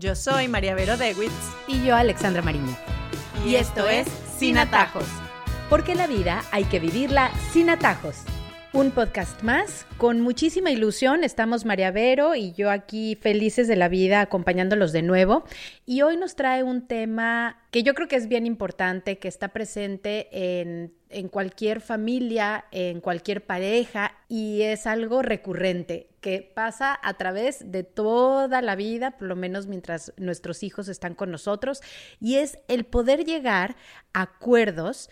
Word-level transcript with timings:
Yo 0.00 0.14
soy 0.14 0.48
María 0.48 0.74
Vero 0.74 0.96
Dewitz. 0.96 1.30
Y 1.68 1.84
yo, 1.84 1.94
Alexandra 1.94 2.40
Mariño. 2.40 2.74
Y, 3.46 3.56
esto 3.56 3.86
es 3.86 4.08
Sin 4.38 4.56
Atajos. 4.56 5.04
Porque 5.68 5.94
la 5.94 6.06
vida 6.06 6.42
hay 6.52 6.64
que 6.64 6.80
vivirla 6.80 7.30
sin 7.52 7.68
atajos. 7.68 8.22
Un 8.72 8.92
podcast 8.92 9.42
más, 9.42 9.84
con 9.98 10.22
muchísima 10.22 10.70
ilusión. 10.70 11.22
Estamos 11.22 11.66
María 11.66 11.90
Vero 11.90 12.34
y 12.34 12.52
yo 12.52 12.70
aquí 12.70 13.14
felices 13.20 13.68
de 13.68 13.76
la 13.76 13.88
vida 13.88 14.22
acompañándolos 14.22 14.92
de 14.92 15.02
nuevo. 15.02 15.44
Y 15.84 16.00
hoy 16.00 16.16
nos 16.16 16.34
trae 16.34 16.62
un 16.62 16.86
tema 16.86 17.60
que 17.70 17.82
yo 17.82 17.92
creo 17.92 18.08
que 18.08 18.16
es 18.16 18.26
bien 18.26 18.46
importante, 18.46 19.18
que 19.18 19.28
está 19.28 19.48
presente 19.48 20.28
en, 20.32 20.94
en 21.10 21.28
cualquier 21.28 21.82
familia, 21.82 22.64
en 22.70 23.02
cualquier 23.02 23.44
pareja 23.44 24.12
y 24.28 24.62
es 24.62 24.86
algo 24.86 25.20
recurrente 25.20 26.09
que 26.20 26.52
pasa 26.54 26.98
a 27.02 27.14
través 27.14 27.70
de 27.70 27.82
toda 27.82 28.62
la 28.62 28.76
vida, 28.76 29.12
por 29.12 29.28
lo 29.28 29.36
menos 29.36 29.66
mientras 29.66 30.12
nuestros 30.16 30.62
hijos 30.62 30.88
están 30.88 31.14
con 31.14 31.30
nosotros, 31.30 31.80
y 32.20 32.36
es 32.36 32.58
el 32.68 32.84
poder 32.84 33.24
llegar 33.24 33.76
a 34.12 34.22
acuerdos 34.22 35.10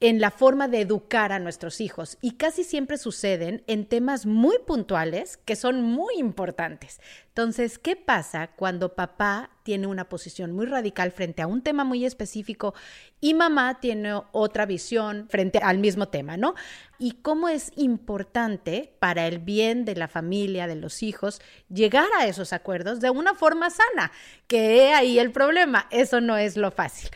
en 0.00 0.20
la 0.20 0.30
forma 0.30 0.68
de 0.68 0.80
educar 0.80 1.32
a 1.32 1.40
nuestros 1.40 1.80
hijos 1.80 2.18
y 2.20 2.32
casi 2.32 2.62
siempre 2.62 2.98
suceden 2.98 3.64
en 3.66 3.84
temas 3.84 4.26
muy 4.26 4.56
puntuales 4.64 5.38
que 5.38 5.56
son 5.56 5.82
muy 5.82 6.14
importantes. 6.18 7.00
Entonces, 7.28 7.78
¿qué 7.78 7.96
pasa 7.96 8.48
cuando 8.54 8.94
papá 8.94 9.50
tiene 9.64 9.88
una 9.88 10.08
posición 10.08 10.52
muy 10.52 10.66
radical 10.66 11.10
frente 11.10 11.42
a 11.42 11.48
un 11.48 11.62
tema 11.62 11.82
muy 11.82 12.04
específico 12.04 12.74
y 13.20 13.34
mamá 13.34 13.80
tiene 13.80 14.20
otra 14.30 14.66
visión 14.66 15.26
frente 15.28 15.58
al 15.58 15.78
mismo 15.78 16.08
tema, 16.08 16.36
¿no? 16.36 16.54
Y 16.98 17.12
cómo 17.22 17.48
es 17.48 17.72
importante 17.76 18.94
para 19.00 19.26
el 19.26 19.40
bien 19.40 19.84
de 19.84 19.96
la 19.96 20.06
familia, 20.06 20.68
de 20.68 20.76
los 20.76 21.02
hijos, 21.02 21.40
llegar 21.68 22.08
a 22.18 22.26
esos 22.26 22.52
acuerdos 22.52 23.00
de 23.00 23.10
una 23.10 23.34
forma 23.34 23.68
sana, 23.70 24.12
que 24.46 24.94
ahí 24.94 25.18
el 25.18 25.32
problema, 25.32 25.86
eso 25.90 26.20
no 26.20 26.36
es 26.36 26.56
lo 26.56 26.70
fácil. 26.70 27.10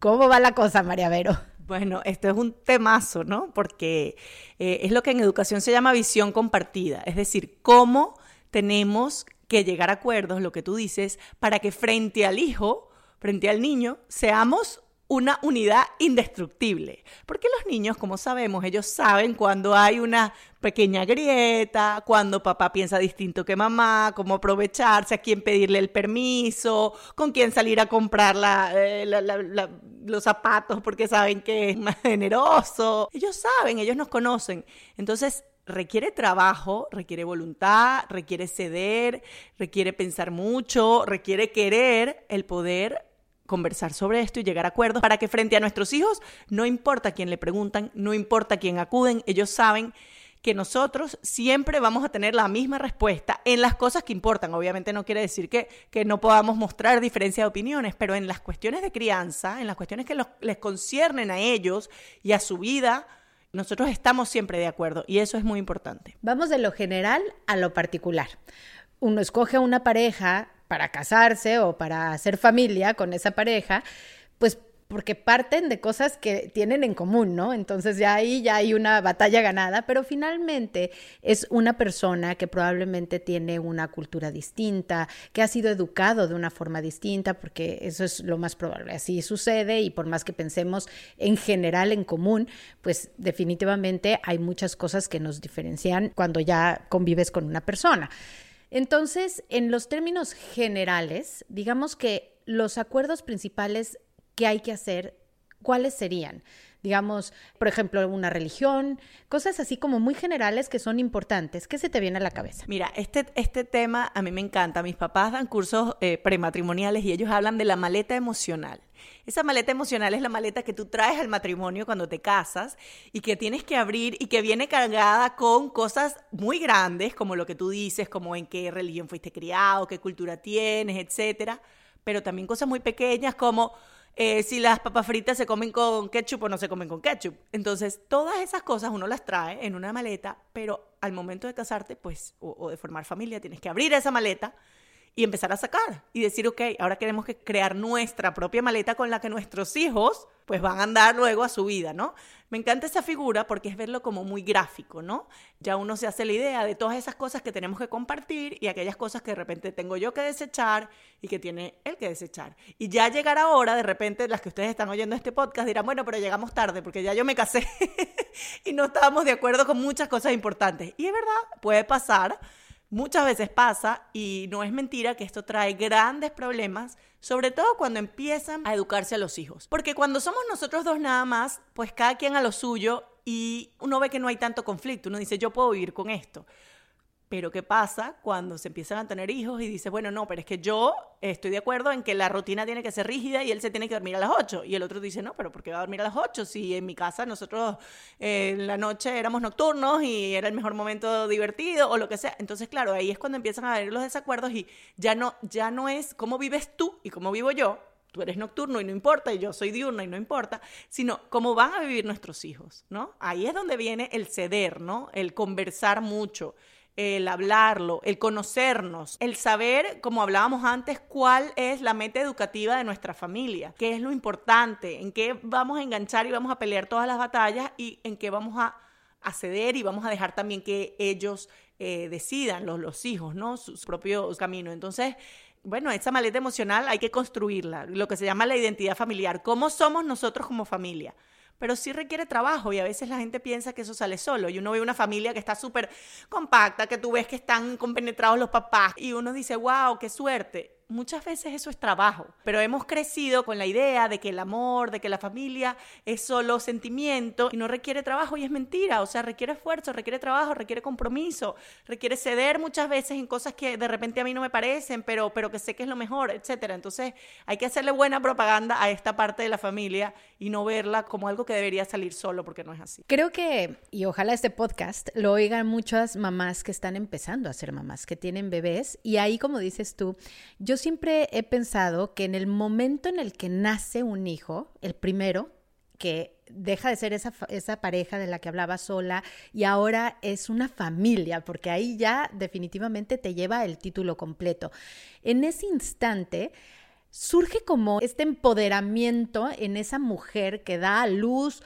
¿Cómo 0.00 0.28
va 0.28 0.40
la 0.40 0.52
cosa, 0.52 0.82
María 0.82 1.08
Vero? 1.08 1.38
Bueno, 1.68 2.00
esto 2.06 2.30
es 2.30 2.34
un 2.34 2.54
temazo, 2.54 3.24
¿no? 3.24 3.52
Porque 3.52 4.16
eh, 4.58 4.80
es 4.84 4.90
lo 4.90 5.02
que 5.02 5.10
en 5.10 5.20
educación 5.20 5.60
se 5.60 5.70
llama 5.70 5.92
visión 5.92 6.32
compartida, 6.32 7.02
es 7.04 7.14
decir, 7.14 7.58
cómo 7.60 8.14
tenemos 8.50 9.26
que 9.48 9.64
llegar 9.64 9.90
a 9.90 9.94
acuerdos, 9.94 10.40
lo 10.40 10.50
que 10.50 10.62
tú 10.62 10.76
dices, 10.76 11.18
para 11.38 11.58
que 11.58 11.70
frente 11.70 12.24
al 12.24 12.38
hijo, 12.38 12.88
frente 13.18 13.50
al 13.50 13.60
niño, 13.60 13.98
seamos 14.08 14.82
una 15.08 15.38
unidad 15.42 15.84
indestructible. 15.98 17.02
Porque 17.26 17.48
los 17.58 17.66
niños, 17.70 17.96
como 17.96 18.18
sabemos, 18.18 18.62
ellos 18.64 18.86
saben 18.86 19.34
cuando 19.34 19.74
hay 19.74 20.00
una 20.00 20.34
pequeña 20.60 21.04
grieta, 21.06 22.02
cuando 22.06 22.42
papá 22.42 22.72
piensa 22.72 22.98
distinto 22.98 23.44
que 23.44 23.56
mamá, 23.56 24.12
cómo 24.14 24.34
aprovecharse, 24.34 25.14
a 25.14 25.18
quién 25.18 25.40
pedirle 25.40 25.78
el 25.78 25.90
permiso, 25.90 26.92
con 27.14 27.32
quién 27.32 27.52
salir 27.52 27.80
a 27.80 27.86
comprar 27.86 28.36
eh, 28.76 29.06
los 30.04 30.24
zapatos 30.24 30.82
porque 30.82 31.08
saben 31.08 31.40
que 31.40 31.70
es 31.70 31.78
más 31.78 31.96
generoso. 32.02 33.08
Ellos 33.12 33.36
saben, 33.36 33.78
ellos 33.78 33.96
nos 33.96 34.08
conocen. 34.08 34.64
Entonces, 34.98 35.44
requiere 35.64 36.10
trabajo, 36.10 36.88
requiere 36.90 37.24
voluntad, 37.24 38.04
requiere 38.10 38.46
ceder, 38.46 39.22
requiere 39.58 39.92
pensar 39.92 40.30
mucho, 40.30 41.04
requiere 41.06 41.50
querer 41.50 42.26
el 42.28 42.44
poder 42.44 43.07
conversar 43.48 43.94
sobre 43.94 44.20
esto 44.20 44.38
y 44.38 44.44
llegar 44.44 44.66
a 44.66 44.68
acuerdos 44.68 45.00
para 45.00 45.16
que 45.16 45.26
frente 45.26 45.56
a 45.56 45.60
nuestros 45.60 45.92
hijos, 45.94 46.20
no 46.50 46.66
importa 46.66 47.12
quién 47.12 47.30
le 47.30 47.38
preguntan, 47.38 47.90
no 47.94 48.12
importa 48.12 48.58
quién 48.58 48.78
acuden, 48.78 49.24
ellos 49.26 49.48
saben 49.50 49.94
que 50.42 50.54
nosotros 50.54 51.18
siempre 51.22 51.80
vamos 51.80 52.04
a 52.04 52.10
tener 52.10 52.34
la 52.34 52.46
misma 52.46 52.78
respuesta 52.78 53.40
en 53.44 53.60
las 53.60 53.74
cosas 53.74 54.04
que 54.04 54.12
importan. 54.12 54.54
Obviamente 54.54 54.92
no 54.92 55.04
quiere 55.04 55.22
decir 55.22 55.48
que, 55.48 55.66
que 55.90 56.04
no 56.04 56.20
podamos 56.20 56.56
mostrar 56.56 57.00
diferencia 57.00 57.42
de 57.42 57.48
opiniones, 57.48 57.96
pero 57.96 58.14
en 58.14 58.26
las 58.26 58.40
cuestiones 58.40 58.82
de 58.82 58.92
crianza, 58.92 59.60
en 59.60 59.66
las 59.66 59.76
cuestiones 59.76 60.06
que 60.06 60.16
les 60.40 60.58
conciernen 60.58 61.30
a 61.30 61.38
ellos 61.38 61.90
y 62.22 62.32
a 62.32 62.38
su 62.38 62.58
vida, 62.58 63.08
nosotros 63.52 63.88
estamos 63.88 64.28
siempre 64.28 64.58
de 64.58 64.66
acuerdo 64.66 65.04
y 65.08 65.18
eso 65.18 65.38
es 65.38 65.44
muy 65.44 65.58
importante. 65.58 66.18
Vamos 66.20 66.50
de 66.50 66.58
lo 66.58 66.70
general 66.70 67.22
a 67.46 67.56
lo 67.56 67.72
particular. 67.72 68.28
Uno 69.00 69.22
escoge 69.22 69.56
a 69.56 69.60
una 69.60 69.82
pareja 69.82 70.50
para 70.68 70.90
casarse 70.90 71.58
o 71.58 71.76
para 71.76 72.12
hacer 72.12 72.36
familia 72.36 72.94
con 72.94 73.12
esa 73.12 73.32
pareja, 73.32 73.82
pues 74.38 74.58
porque 74.88 75.14
parten 75.14 75.68
de 75.68 75.80
cosas 75.80 76.16
que 76.16 76.50
tienen 76.52 76.82
en 76.82 76.94
común, 76.94 77.36
¿no? 77.36 77.52
Entonces 77.52 77.98
ya 77.98 78.14
ahí 78.14 78.40
ya 78.42 78.56
hay 78.56 78.72
una 78.72 79.02
batalla 79.02 79.42
ganada, 79.42 79.82
pero 79.82 80.02
finalmente 80.02 80.90
es 81.20 81.46
una 81.50 81.76
persona 81.76 82.36
que 82.36 82.46
probablemente 82.46 83.20
tiene 83.20 83.58
una 83.58 83.88
cultura 83.88 84.30
distinta, 84.30 85.06
que 85.34 85.42
ha 85.42 85.48
sido 85.48 85.68
educado 85.68 86.26
de 86.26 86.34
una 86.34 86.50
forma 86.50 86.80
distinta, 86.80 87.34
porque 87.34 87.80
eso 87.82 88.02
es 88.02 88.20
lo 88.20 88.38
más 88.38 88.56
probable. 88.56 88.94
Así 88.94 89.20
sucede 89.20 89.82
y 89.82 89.90
por 89.90 90.06
más 90.06 90.24
que 90.24 90.32
pensemos 90.32 90.88
en 91.18 91.36
general 91.36 91.92
en 91.92 92.04
común, 92.04 92.48
pues 92.80 93.10
definitivamente 93.18 94.20
hay 94.22 94.38
muchas 94.38 94.74
cosas 94.74 95.06
que 95.06 95.20
nos 95.20 95.42
diferencian 95.42 96.12
cuando 96.14 96.40
ya 96.40 96.86
convives 96.88 97.30
con 97.30 97.44
una 97.44 97.60
persona. 97.60 98.08
Entonces, 98.70 99.44
en 99.48 99.70
los 99.70 99.88
términos 99.88 100.32
generales, 100.32 101.44
digamos 101.48 101.96
que 101.96 102.38
los 102.44 102.78
acuerdos 102.78 103.22
principales 103.22 103.98
que 104.34 104.46
hay 104.46 104.60
que 104.60 104.72
hacer, 104.72 105.18
¿cuáles 105.62 105.94
serían? 105.94 106.42
Digamos, 106.82 107.32
por 107.58 107.66
ejemplo, 107.66 108.06
una 108.08 108.30
religión, 108.30 109.00
cosas 109.28 109.58
así 109.58 109.76
como 109.76 109.98
muy 109.98 110.14
generales 110.14 110.68
que 110.68 110.78
son 110.78 111.00
importantes. 111.00 111.66
¿Qué 111.66 111.76
se 111.76 111.88
te 111.88 111.98
viene 111.98 112.18
a 112.18 112.20
la 112.20 112.30
cabeza? 112.30 112.64
Mira, 112.68 112.92
este, 112.94 113.26
este 113.34 113.64
tema 113.64 114.12
a 114.14 114.22
mí 114.22 114.30
me 114.30 114.40
encanta. 114.40 114.82
Mis 114.82 114.94
papás 114.94 115.32
dan 115.32 115.46
cursos 115.46 115.96
eh, 116.00 116.18
prematrimoniales 116.18 117.04
y 117.04 117.12
ellos 117.12 117.30
hablan 117.30 117.58
de 117.58 117.64
la 117.64 117.74
maleta 117.74 118.14
emocional. 118.14 118.80
Esa 119.26 119.42
maleta 119.42 119.72
emocional 119.72 120.14
es 120.14 120.22
la 120.22 120.28
maleta 120.28 120.62
que 120.62 120.72
tú 120.72 120.86
traes 120.86 121.20
al 121.20 121.28
matrimonio 121.28 121.84
cuando 121.84 122.08
te 122.08 122.20
casas 122.20 122.78
y 123.12 123.20
que 123.20 123.36
tienes 123.36 123.64
que 123.64 123.76
abrir 123.76 124.16
y 124.18 124.26
que 124.26 124.40
viene 124.40 124.68
cargada 124.68 125.36
con 125.36 125.70
cosas 125.70 126.16
muy 126.30 126.58
grandes, 126.58 127.14
como 127.14 127.36
lo 127.36 127.44
que 127.44 127.54
tú 127.54 127.70
dices, 127.70 128.08
como 128.08 128.36
en 128.36 128.46
qué 128.46 128.70
religión 128.70 129.08
fuiste 129.08 129.32
criado, 129.32 129.86
qué 129.86 129.98
cultura 129.98 130.36
tienes, 130.36 130.96
etcétera, 130.96 131.60
pero 132.04 132.22
también 132.22 132.46
cosas 132.46 132.68
muy 132.68 132.80
pequeñas 132.80 133.34
como 133.34 133.72
eh, 134.20 134.42
si 134.42 134.58
las 134.58 134.80
papas 134.80 135.06
fritas 135.06 135.36
se 135.38 135.46
comen 135.46 135.70
con 135.70 136.08
ketchup 136.08 136.42
o 136.42 136.48
no 136.48 136.58
se 136.58 136.68
comen 136.68 136.88
con 136.88 137.00
ketchup. 137.00 137.36
Entonces, 137.52 138.00
todas 138.08 138.40
esas 138.40 138.64
cosas 138.64 138.90
uno 138.90 139.06
las 139.06 139.24
trae 139.24 139.64
en 139.64 139.76
una 139.76 139.92
maleta, 139.92 140.36
pero 140.52 140.96
al 141.00 141.12
momento 141.12 141.46
de 141.46 141.54
casarte, 141.54 141.94
pues, 141.94 142.34
o 142.40 142.68
de 142.68 142.76
formar 142.76 143.04
familia, 143.04 143.40
tienes 143.40 143.60
que 143.60 143.68
abrir 143.68 143.92
esa 143.92 144.10
maleta 144.10 144.56
y 145.18 145.24
empezar 145.24 145.52
a 145.52 145.56
sacar 145.56 146.04
y 146.12 146.20
decir, 146.22 146.46
ok, 146.46 146.60
ahora 146.78 146.94
queremos 146.94 147.24
que 147.24 147.36
crear 147.36 147.74
nuestra 147.74 148.34
propia 148.34 148.62
maleta 148.62 148.94
con 148.94 149.10
la 149.10 149.20
que 149.20 149.28
nuestros 149.28 149.74
hijos 149.74 150.28
pues 150.46 150.60
van 150.60 150.78
a 150.78 150.84
andar 150.84 151.16
luego 151.16 151.42
a 151.42 151.48
su 151.48 151.64
vida, 151.64 151.92
¿no? 151.92 152.14
Me 152.50 152.58
encanta 152.58 152.86
esa 152.86 153.02
figura 153.02 153.48
porque 153.48 153.68
es 153.68 153.76
verlo 153.76 154.00
como 154.00 154.22
muy 154.22 154.42
gráfico, 154.42 155.02
¿no? 155.02 155.28
Ya 155.58 155.76
uno 155.76 155.96
se 155.96 156.06
hace 156.06 156.24
la 156.24 156.34
idea 156.34 156.64
de 156.64 156.76
todas 156.76 156.96
esas 156.96 157.16
cosas 157.16 157.42
que 157.42 157.50
tenemos 157.50 157.80
que 157.80 157.88
compartir 157.88 158.58
y 158.60 158.68
aquellas 158.68 158.94
cosas 158.94 159.20
que 159.20 159.32
de 159.32 159.34
repente 159.34 159.72
tengo 159.72 159.96
yo 159.96 160.14
que 160.14 160.20
desechar 160.20 160.88
y 161.20 161.26
que 161.26 161.40
tiene 161.40 161.80
él 161.82 161.96
que 161.96 162.08
desechar. 162.08 162.56
Y 162.78 162.88
ya 162.88 163.08
llegar 163.08 163.38
ahora, 163.38 163.74
de 163.74 163.82
repente, 163.82 164.28
las 164.28 164.40
que 164.40 164.50
ustedes 164.50 164.70
están 164.70 164.88
oyendo 164.88 165.16
este 165.16 165.32
podcast 165.32 165.66
dirán, 165.66 165.84
bueno, 165.84 166.04
pero 166.04 166.18
llegamos 166.18 166.54
tarde 166.54 166.80
porque 166.80 167.02
ya 167.02 167.12
yo 167.12 167.24
me 167.24 167.34
casé 167.34 167.66
y 168.64 168.72
no 168.72 168.84
estábamos 168.84 169.24
de 169.24 169.32
acuerdo 169.32 169.66
con 169.66 169.78
muchas 169.78 170.06
cosas 170.06 170.32
importantes. 170.32 170.94
Y 170.96 171.06
es 171.06 171.12
verdad, 171.12 171.60
puede 171.60 171.82
pasar 171.82 172.38
Muchas 172.90 173.26
veces 173.26 173.50
pasa 173.50 174.08
y 174.14 174.46
no 174.50 174.64
es 174.64 174.72
mentira 174.72 175.14
que 175.14 175.24
esto 175.24 175.44
trae 175.44 175.74
grandes 175.74 176.30
problemas, 176.30 176.96
sobre 177.20 177.50
todo 177.50 177.76
cuando 177.76 177.98
empiezan 177.98 178.66
a 178.66 178.72
educarse 178.72 179.14
a 179.14 179.18
los 179.18 179.38
hijos. 179.38 179.68
Porque 179.68 179.94
cuando 179.94 180.20
somos 180.20 180.40
nosotros 180.48 180.84
dos 180.84 180.98
nada 180.98 181.26
más, 181.26 181.60
pues 181.74 181.92
cada 181.92 182.16
quien 182.16 182.34
a 182.34 182.40
lo 182.40 182.50
suyo 182.50 183.04
y 183.26 183.72
uno 183.80 184.00
ve 184.00 184.08
que 184.08 184.18
no 184.18 184.28
hay 184.28 184.36
tanto 184.36 184.64
conflicto, 184.64 185.10
uno 185.10 185.18
dice 185.18 185.36
yo 185.36 185.52
puedo 185.52 185.70
vivir 185.70 185.92
con 185.92 186.08
esto. 186.08 186.46
Pero 187.28 187.50
¿qué 187.50 187.62
pasa 187.62 188.16
cuando 188.22 188.56
se 188.56 188.68
empiezan 188.68 188.98
a 188.98 189.06
tener 189.06 189.30
hijos 189.30 189.60
y 189.60 189.68
dice, 189.68 189.90
bueno, 189.90 190.10
no, 190.10 190.26
pero 190.26 190.40
es 190.40 190.46
que 190.46 190.58
yo 190.58 190.94
estoy 191.20 191.50
de 191.50 191.58
acuerdo 191.58 191.92
en 191.92 192.02
que 192.02 192.14
la 192.14 192.28
rutina 192.28 192.64
tiene 192.64 192.82
que 192.82 192.90
ser 192.90 193.06
rígida 193.06 193.44
y 193.44 193.52
él 193.52 193.60
se 193.60 193.70
tiene 193.70 193.88
que 193.88 193.94
dormir 193.94 194.16
a 194.16 194.20
las 194.20 194.30
8? 194.30 194.64
Y 194.64 194.74
el 194.74 194.82
otro 194.82 194.98
dice, 194.98 195.20
no, 195.20 195.34
pero 195.34 195.52
¿por 195.52 195.62
qué 195.62 195.70
va 195.70 195.78
a 195.78 195.80
dormir 195.80 196.00
a 196.00 196.04
las 196.04 196.16
8? 196.16 196.46
Si 196.46 196.74
en 196.74 196.86
mi 196.86 196.94
casa 196.94 197.26
nosotros 197.26 197.76
eh, 198.18 198.50
en 198.50 198.66
la 198.66 198.78
noche 198.78 199.18
éramos 199.18 199.42
nocturnos 199.42 200.02
y 200.02 200.34
era 200.34 200.48
el 200.48 200.54
mejor 200.54 200.72
momento 200.72 201.28
divertido 201.28 201.90
o 201.90 201.98
lo 201.98 202.08
que 202.08 202.16
sea. 202.16 202.34
Entonces, 202.38 202.68
claro, 202.68 202.94
ahí 202.94 203.10
es 203.10 203.18
cuando 203.18 203.36
empiezan 203.36 203.66
a 203.66 203.74
haber 203.74 203.92
los 203.92 204.02
desacuerdos 204.02 204.50
y 204.52 204.66
ya 204.96 205.14
no, 205.14 205.34
ya 205.42 205.70
no 205.70 205.88
es 205.88 206.14
cómo 206.14 206.38
vives 206.38 206.76
tú 206.76 206.98
y 207.02 207.10
cómo 207.10 207.30
vivo 207.30 207.50
yo, 207.50 207.78
tú 208.12 208.22
eres 208.22 208.36
nocturno 208.36 208.80
y 208.80 208.84
no 208.84 208.90
importa, 208.90 209.32
y 209.32 209.38
yo 209.38 209.52
soy 209.52 209.70
diurna 209.70 210.04
y 210.04 210.06
no 210.06 210.16
importa, 210.16 210.60
sino 210.88 211.20
cómo 211.28 211.54
van 211.54 211.74
a 211.74 211.80
vivir 211.80 212.04
nuestros 212.04 212.44
hijos, 212.44 212.84
¿no? 212.88 213.14
Ahí 213.18 213.46
es 213.46 213.54
donde 213.54 213.76
viene 213.76 214.08
el 214.12 214.26
ceder, 214.26 214.80
¿no? 214.80 215.10
El 215.12 215.34
conversar 215.34 216.00
mucho, 216.00 216.54
el 216.98 217.28
hablarlo, 217.28 218.00
el 218.02 218.18
conocernos, 218.18 219.18
el 219.20 219.36
saber, 219.36 220.00
como 220.00 220.20
hablábamos 220.20 220.64
antes, 220.64 220.98
cuál 220.98 221.52
es 221.54 221.80
la 221.80 221.94
meta 221.94 222.20
educativa 222.20 222.76
de 222.76 222.82
nuestra 222.82 223.14
familia, 223.14 223.72
qué 223.78 223.94
es 223.94 224.00
lo 224.00 224.10
importante, 224.10 225.00
en 225.00 225.12
qué 225.12 225.38
vamos 225.44 225.78
a 225.78 225.82
enganchar 225.84 226.26
y 226.26 226.32
vamos 226.32 226.50
a 226.50 226.58
pelear 226.58 226.88
todas 226.88 227.06
las 227.06 227.16
batallas 227.16 227.70
y 227.76 228.00
en 228.02 228.16
qué 228.16 228.30
vamos 228.30 228.56
a, 228.58 228.74
ceder 229.32 229.76
y 229.76 229.84
vamos 229.84 230.04
a 230.04 230.10
dejar 230.10 230.34
también 230.34 230.60
que 230.60 230.96
ellos 230.98 231.48
eh, 231.78 232.08
decidan 232.08 232.66
los, 232.66 232.80
los 232.80 233.04
hijos, 233.04 233.36
¿no? 233.36 233.56
Sus 233.56 233.86
propios 233.86 234.36
caminos. 234.36 234.74
Entonces, 234.74 235.14
bueno, 235.62 235.92
esa 235.92 236.10
maleta 236.10 236.38
emocional 236.38 236.88
hay 236.88 236.98
que 236.98 237.12
construirla, 237.12 237.86
lo 237.86 238.08
que 238.08 238.16
se 238.16 238.24
llama 238.24 238.44
la 238.44 238.56
identidad 238.56 238.96
familiar. 238.96 239.44
¿Cómo 239.44 239.70
somos 239.70 240.04
nosotros 240.04 240.48
como 240.48 240.64
familia? 240.64 241.14
Pero 241.58 241.76
sí 241.76 241.92
requiere 241.92 242.26
trabajo 242.26 242.72
y 242.72 242.78
a 242.78 242.84
veces 242.84 243.08
la 243.08 243.18
gente 243.18 243.40
piensa 243.40 243.72
que 243.72 243.82
eso 243.82 243.94
sale 243.94 244.18
solo 244.18 244.48
y 244.48 244.58
uno 244.58 244.72
ve 244.72 244.80
una 244.80 244.94
familia 244.94 245.32
que 245.32 245.38
está 245.38 245.54
súper 245.54 245.90
compacta, 246.28 246.86
que 246.86 246.98
tú 246.98 247.12
ves 247.12 247.26
que 247.26 247.36
están 247.36 247.76
compenetrados 247.76 248.38
los 248.38 248.50
papás 248.50 248.94
y 248.96 249.12
uno 249.12 249.32
dice, 249.32 249.56
wow, 249.56 249.98
qué 249.98 250.08
suerte 250.08 250.77
muchas 250.88 251.24
veces 251.24 251.52
eso 251.52 251.68
es 251.68 251.76
trabajo, 251.76 252.26
pero 252.44 252.60
hemos 252.60 252.86
crecido 252.86 253.44
con 253.44 253.58
la 253.58 253.66
idea 253.66 254.08
de 254.08 254.18
que 254.18 254.30
el 254.30 254.38
amor, 254.38 254.90
de 254.90 255.00
que 255.00 255.10
la 255.10 255.18
familia 255.18 255.76
es 256.06 256.22
solo 256.22 256.58
sentimiento 256.60 257.50
y 257.52 257.58
no 257.58 257.68
requiere 257.68 258.02
trabajo 258.02 258.36
y 258.36 258.44
es 258.44 258.50
mentira, 258.50 259.02
o 259.02 259.06
sea, 259.06 259.20
requiere 259.20 259.52
esfuerzo, 259.52 259.92
requiere 259.92 260.18
trabajo, 260.18 260.54
requiere 260.54 260.80
compromiso, 260.80 261.56
requiere 261.84 262.16
ceder 262.16 262.58
muchas 262.58 262.88
veces 262.88 263.12
en 263.12 263.26
cosas 263.26 263.52
que 263.52 263.76
de 263.76 263.86
repente 263.86 264.20
a 264.20 264.24
mí 264.24 264.32
no 264.32 264.40
me 264.40 264.48
parecen, 264.48 265.02
pero, 265.02 265.30
pero 265.34 265.50
que 265.50 265.58
sé 265.58 265.76
que 265.76 265.82
es 265.82 265.88
lo 265.88 265.96
mejor, 265.96 266.30
etcétera. 266.30 266.74
Entonces, 266.74 267.12
hay 267.44 267.58
que 267.58 267.66
hacerle 267.66 267.90
buena 267.90 268.20
propaganda 268.20 268.82
a 268.82 268.88
esta 268.90 269.14
parte 269.14 269.42
de 269.42 269.50
la 269.50 269.58
familia 269.58 270.14
y 270.38 270.48
no 270.48 270.64
verla 270.64 271.04
como 271.04 271.28
algo 271.28 271.44
que 271.44 271.52
debería 271.52 271.84
salir 271.84 272.14
solo 272.14 272.44
porque 272.44 272.64
no 272.64 272.72
es 272.72 272.80
así. 272.80 273.04
Creo 273.06 273.30
que, 273.30 273.76
y 273.90 274.06
ojalá 274.06 274.32
este 274.32 274.48
podcast 274.48 275.10
lo 275.14 275.32
oigan 275.32 275.66
muchas 275.66 276.16
mamás 276.16 276.64
que 276.64 276.70
están 276.70 276.96
empezando 276.96 277.50
a 277.50 277.52
ser 277.52 277.72
mamás, 277.72 278.06
que 278.06 278.16
tienen 278.16 278.48
bebés, 278.48 278.98
y 279.02 279.18
ahí, 279.18 279.38
como 279.38 279.58
dices 279.58 279.94
tú, 279.94 280.16
yo 280.58 280.77
siempre 280.78 281.28
he 281.32 281.42
pensado 281.42 282.14
que 282.14 282.24
en 282.24 282.34
el 282.34 282.46
momento 282.46 283.10
en 283.10 283.18
el 283.18 283.34
que 283.34 283.50
nace 283.50 284.02
un 284.02 284.26
hijo, 284.26 284.72
el 284.80 284.94
primero, 284.94 285.50
que 285.98 286.40
deja 286.48 286.88
de 286.88 286.96
ser 286.96 287.12
esa, 287.12 287.34
esa, 287.48 287.80
pareja 287.80 288.18
de 288.18 288.26
la 288.26 288.38
que 288.38 288.48
hablaba 288.48 288.78
sola 288.78 289.22
y 289.52 289.64
ahora 289.64 290.18
es 290.22 290.48
una 290.48 290.68
familia, 290.68 291.44
porque 291.44 291.70
ahí 291.70 291.98
ya 291.98 292.30
definitivamente 292.32 293.18
te 293.18 293.34
lleva 293.34 293.64
el 293.64 293.76
título 293.78 294.16
completo. 294.16 294.70
En 295.22 295.44
ese 295.44 295.66
instante 295.66 296.52
surge 297.10 297.64
como 297.64 298.00
este 298.00 298.22
empoderamiento 298.22 299.48
en 299.58 299.76
esa 299.76 299.98
mujer 299.98 300.62
que 300.62 300.78
da 300.78 301.02
a 301.02 301.06
luz 301.06 301.62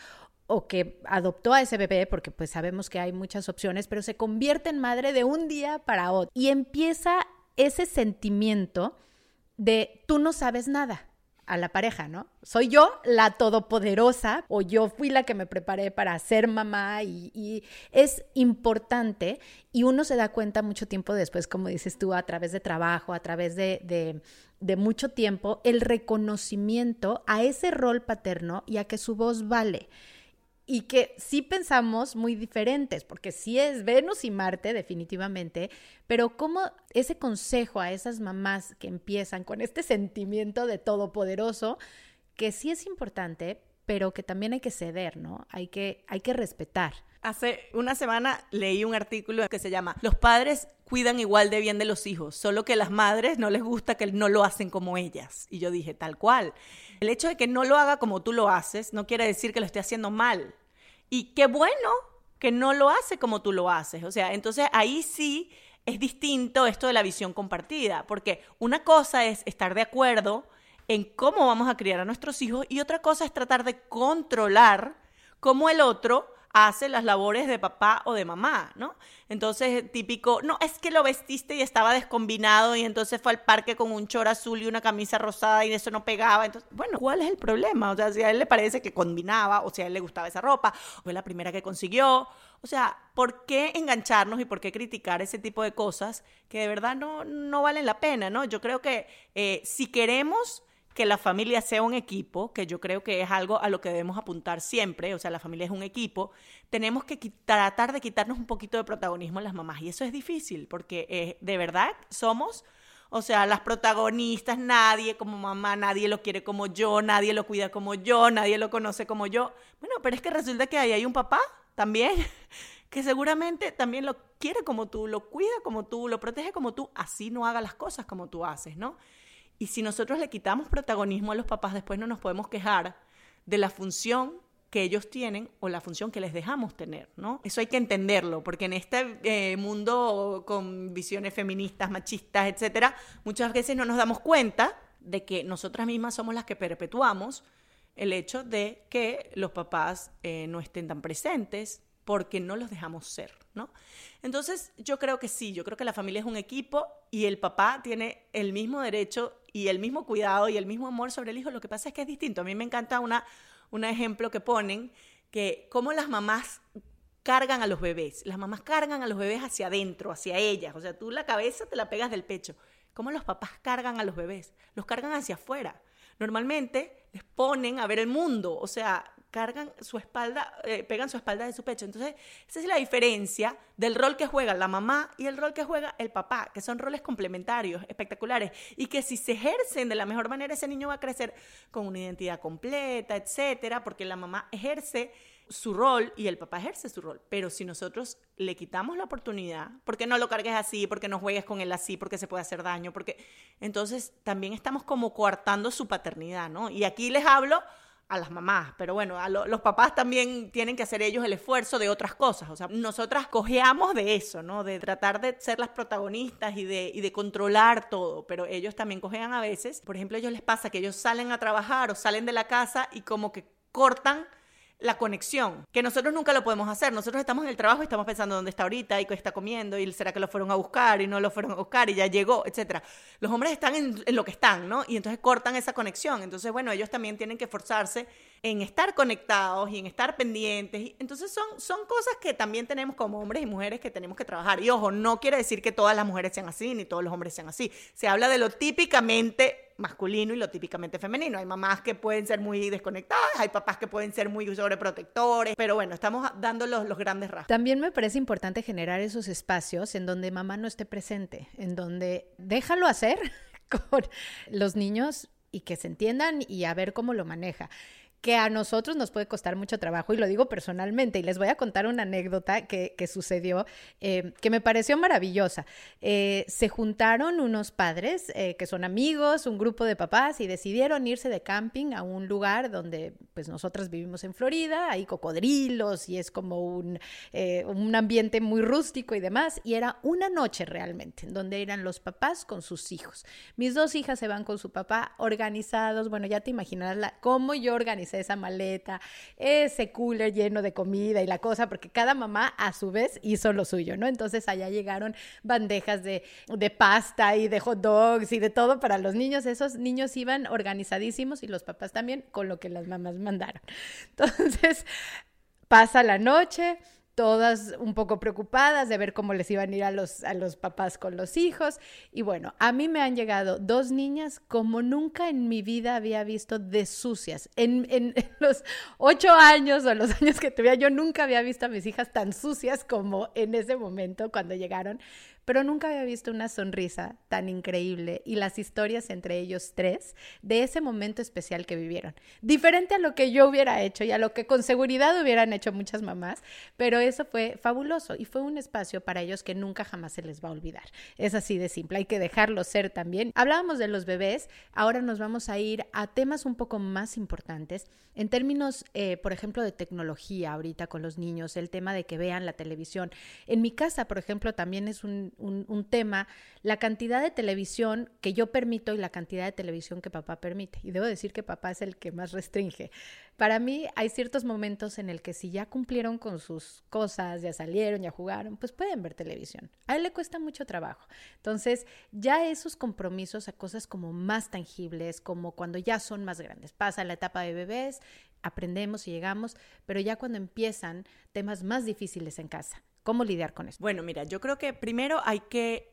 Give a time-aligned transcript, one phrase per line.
[0.47, 4.17] o que adoptó a ese bebé, porque pues sabemos que hay muchas opciones, pero se
[4.17, 7.27] convierte en madre de un día para otro y empieza
[7.57, 8.97] ese sentimiento
[9.57, 11.09] de tú no sabes nada
[11.47, 12.29] a la pareja, ¿no?
[12.43, 17.65] Soy yo la todopoderosa o yo fui la que me preparé para ser mamá y,
[17.91, 19.41] es importante
[19.73, 23.13] y uno se da cuenta mucho tiempo después, como dices tú, a través de trabajo,
[23.13, 24.23] a través de,
[24.61, 29.89] de mucho tiempo, el reconocimiento a ese rol paterno y a que su voz vale
[30.67, 35.71] y que sí pensamos muy diferentes, porque sí es Venus y Marte definitivamente,
[36.07, 36.61] pero como
[36.91, 41.79] ese consejo a esas mamás que empiezan con este sentimiento de todopoderoso,
[42.37, 45.47] que sí es importante, pero que también hay que ceder, ¿no?
[45.51, 46.95] Hay que, hay que respetar.
[47.23, 51.79] Hace una semana leí un artículo que se llama Los padres cuidan igual de bien
[51.79, 54.97] de los hijos, solo que las madres no les gusta que no lo hacen como
[54.97, 55.47] ellas.
[55.49, 56.53] Y yo dije, tal cual.
[57.01, 59.61] El hecho de que no lo haga como tú lo haces no quiere decir que
[59.61, 60.55] lo esté haciendo mal.
[61.09, 61.91] Y qué bueno
[62.39, 64.05] que no lo hace como tú lo haces.
[64.05, 65.51] O sea, entonces ahí sí
[65.87, 70.47] es distinto esto de la visión compartida, porque una cosa es estar de acuerdo
[70.95, 74.95] en cómo vamos a criar a nuestros hijos y otra cosa es tratar de controlar
[75.41, 78.95] cómo el otro hace las labores de papá o de mamá, ¿no?
[79.31, 83.75] Entonces, típico, no, es que lo vestiste y estaba descombinado y entonces fue al parque
[83.75, 86.45] con un chor azul y una camisa rosada y eso no pegaba.
[86.45, 87.91] Entonces, bueno, ¿cuál es el problema?
[87.93, 90.29] O sea, si a él le parece que combinaba o si a él le gustaba
[90.29, 92.29] esa ropa, fue la primera que consiguió.
[92.61, 96.69] O sea, ¿por qué engancharnos y por qué criticar ese tipo de cosas que de
[96.69, 98.45] verdad no, no valen la pena, ¿no?
[98.45, 100.63] Yo creo que eh, si queremos
[100.95, 103.89] que la familia sea un equipo, que yo creo que es algo a lo que
[103.89, 106.33] debemos apuntar siempre, o sea, la familia es un equipo,
[106.71, 109.81] tenemos que tratar de quitarnos un poquito de protagonismo a las mamás.
[109.83, 112.65] Y eso es difícil, porque eh, de verdad somos,
[113.11, 117.71] o sea, las protagonistas, nadie como mamá, nadie lo quiere como yo, nadie lo cuida
[117.71, 119.53] como yo, nadie lo conoce como yo.
[119.81, 121.41] Bueno, pero es que resulta que ahí hay un papá
[121.75, 122.13] también,
[122.91, 126.91] que seguramente también lo quiere como tú, lo cuida como tú, lo protege como tú,
[126.95, 128.97] así no haga las cosas como tú haces, ¿no?
[129.59, 132.97] Y si nosotros le quitamos protagonismo a los papás, después no nos podemos quejar
[133.47, 134.35] de la función
[134.71, 137.43] que ellos tienen o la función que les dejamos tener, ¿no?
[137.45, 143.53] Eso hay que entenderlo, porque en este eh, mundo con visiones feministas, machistas, etcétera, muchas
[143.53, 147.45] veces no nos damos cuenta de que nosotras mismas somos las que perpetuamos
[147.97, 153.07] el hecho de que los papás eh, no estén tan presentes porque no los dejamos
[153.07, 153.71] ser, ¿no?
[154.23, 157.39] Entonces, yo creo que sí, yo creo que la familia es un equipo y el
[157.39, 161.39] papá tiene el mismo derecho y el mismo cuidado y el mismo amor sobre el
[161.39, 161.51] hijo.
[161.51, 162.41] Lo que pasa es que es distinto.
[162.41, 163.25] A mí me encanta una,
[163.71, 164.93] un ejemplo que ponen
[165.31, 166.61] que cómo las mamás
[167.23, 168.25] cargan a los bebés.
[168.27, 170.75] Las mamás cargan a los bebés hacia adentro, hacia ellas.
[170.75, 172.57] O sea, tú la cabeza te la pegas del pecho.
[172.95, 174.53] ¿Cómo los papás cargan a los bebés?
[174.75, 175.81] Los cargan hacia afuera.
[176.19, 181.17] Normalmente les ponen a ver el mundo, o sea, cargan su espalda, eh, pegan su
[181.17, 181.87] espalda de su pecho.
[181.87, 182.15] Entonces,
[182.47, 185.97] esa es la diferencia del rol que juega la mamá y el rol que juega
[185.99, 190.29] el papá, que son roles complementarios, espectaculares, y que si se ejercen de la mejor
[190.29, 191.35] manera, ese niño va a crecer
[191.71, 195.11] con una identidad completa, etcétera, porque la mamá ejerce
[195.49, 197.21] su rol y el papá ejerce su rol.
[197.31, 201.45] Pero si nosotros le quitamos la oportunidad, porque no lo cargues así, porque no juegues
[201.45, 203.17] con él así, porque se puede hacer daño, porque
[203.61, 206.69] entonces también estamos como coartando su paternidad, ¿no?
[206.69, 207.63] Y aquí les hablo
[208.13, 211.79] a las mamás, pero bueno, a los papás también tienen que hacer ellos el esfuerzo
[211.79, 212.51] de otras cosas.
[212.51, 214.65] O sea, nosotras cojeamos de eso, ¿no?
[214.65, 219.01] De tratar de ser las protagonistas y de, y de controlar todo, pero ellos también
[219.01, 219.81] cojean a veces.
[219.81, 222.47] Por ejemplo, a ellos les pasa que ellos salen a trabajar o salen de la
[222.47, 224.27] casa y como que cortan
[224.83, 226.93] la conexión, que nosotros nunca lo podemos hacer.
[226.93, 229.79] Nosotros estamos en el trabajo y estamos pensando dónde está ahorita y qué está comiendo
[229.79, 232.07] y será que lo fueron a buscar y no lo fueron a buscar y ya
[232.07, 232.83] llegó, etcétera.
[233.21, 234.85] Los hombres están en, lo que están, ¿no?
[234.89, 236.23] Y entonces cortan esa conexión.
[236.23, 238.07] Entonces, bueno, ellos también tienen que esforzarse
[238.43, 240.93] en estar conectados y en estar pendientes.
[240.99, 244.61] Entonces son, son cosas que también tenemos como hombres y mujeres que tenemos que trabajar.
[244.63, 247.35] Y ojo, no quiere decir que todas las mujeres sean así ni todos los hombres
[247.35, 247.71] sean así.
[247.95, 251.39] Se habla de lo típicamente masculino y lo típicamente femenino.
[251.39, 255.75] Hay mamás que pueden ser muy desconectadas, hay papás que pueden ser muy sobreprotectores, pero
[255.75, 257.49] bueno, estamos dando los, los grandes rasgos.
[257.49, 262.29] También me parece importante generar esos espacios en donde mamá no esté presente, en donde
[262.39, 263.19] déjalo hacer
[263.91, 264.03] con
[264.51, 267.69] los niños y que se entiendan y a ver cómo lo maneja
[268.23, 271.49] que a nosotros nos puede costar mucho trabajo y lo digo personalmente y les voy
[271.49, 273.67] a contar una anécdota que, sucedió
[274.01, 275.67] eh, que me pareció maravillosa.
[276.01, 281.05] Eh, se juntaron unos padres eh, que son amigos, un grupo de papás y decidieron
[281.09, 286.19] irse de camping a un lugar donde pues nosotras vivimos en Florida, hay cocodrilos y
[286.19, 287.01] es como un,
[287.33, 292.45] un ambiente muy rústico y demás y era una noche realmente donde eran los papás
[292.45, 293.27] con sus hijos.
[293.57, 297.75] Mis dos hijas se van con su papá organizados, bueno ya te imaginarás cómo yo
[297.75, 299.01] organizé esa maleta,
[299.37, 303.53] ese cooler lleno de comida y la cosa, porque cada mamá a su vez hizo
[303.53, 304.07] lo suyo, ¿no?
[304.07, 308.99] Entonces allá llegaron bandejas de, de pasta y de hot dogs y de todo para
[308.99, 309.47] los niños.
[309.47, 313.63] Esos niños iban organizadísimos y los papás también con lo que las mamás mandaron.
[314.11, 314.87] Entonces
[315.69, 316.79] pasa la noche
[317.15, 320.57] todas un poco preocupadas de ver cómo les iban a ir a los, a los
[320.57, 321.79] papás con los hijos.
[322.11, 326.25] Y bueno, a mí me han llegado dos niñas como nunca en mi vida había
[326.25, 327.51] visto de sucias.
[327.57, 328.65] En, en, los
[328.99, 332.33] ocho años o los años que tuve, yo nunca había visto a mis hijas tan
[332.33, 335.01] sucias como en ese momento cuando llegaron
[335.45, 340.63] pero nunca había visto una sonrisa tan increíble y las historias entre ellos tres de
[340.63, 342.15] ese momento especial que vivieron.
[342.41, 345.73] Diferente a lo que yo hubiera hecho y a lo que con seguridad hubieran hecho
[345.73, 346.43] muchas mamás,
[346.77, 350.43] pero eso fue fabuloso y fue un espacio para ellos que nunca jamás se les
[350.43, 350.85] va a olvidar.
[351.19, 353.33] Es así de simple, hay que dejarlo ser también.
[353.35, 357.87] Hablábamos de los bebés, ahora nos vamos a ir a temas un poco más importantes
[358.15, 362.19] en términos, eh, por ejemplo, de tecnología ahorita con los niños, el tema de que
[362.19, 363.11] vean la televisión.
[363.47, 366.29] En mi casa, por ejemplo, también es un un, tema,
[366.63, 370.81] la cantidad de televisión que yo permito y la cantidad de televisión que papá permite.
[370.83, 372.91] Y debo decir que papá es el que más restringe.
[373.37, 377.53] Para mí hay ciertos momentos en el que si ya cumplieron con sus cosas, ya
[377.53, 379.71] salieron, ya jugaron, pues pueden ver televisión.
[379.87, 381.07] A él le cuesta mucho trabajo.
[381.37, 386.73] Entonces, ya esos compromisos a cosas como más tangibles, como cuando ya son más grandes.
[386.73, 388.01] Pasa la etapa de bebés,
[388.43, 393.69] aprendemos y llegamos, pero ya cuando empiezan temas más difíciles en casa, ¿Cómo lidiar con
[393.69, 393.83] esto?
[393.83, 395.93] Bueno, mira, yo creo que primero hay que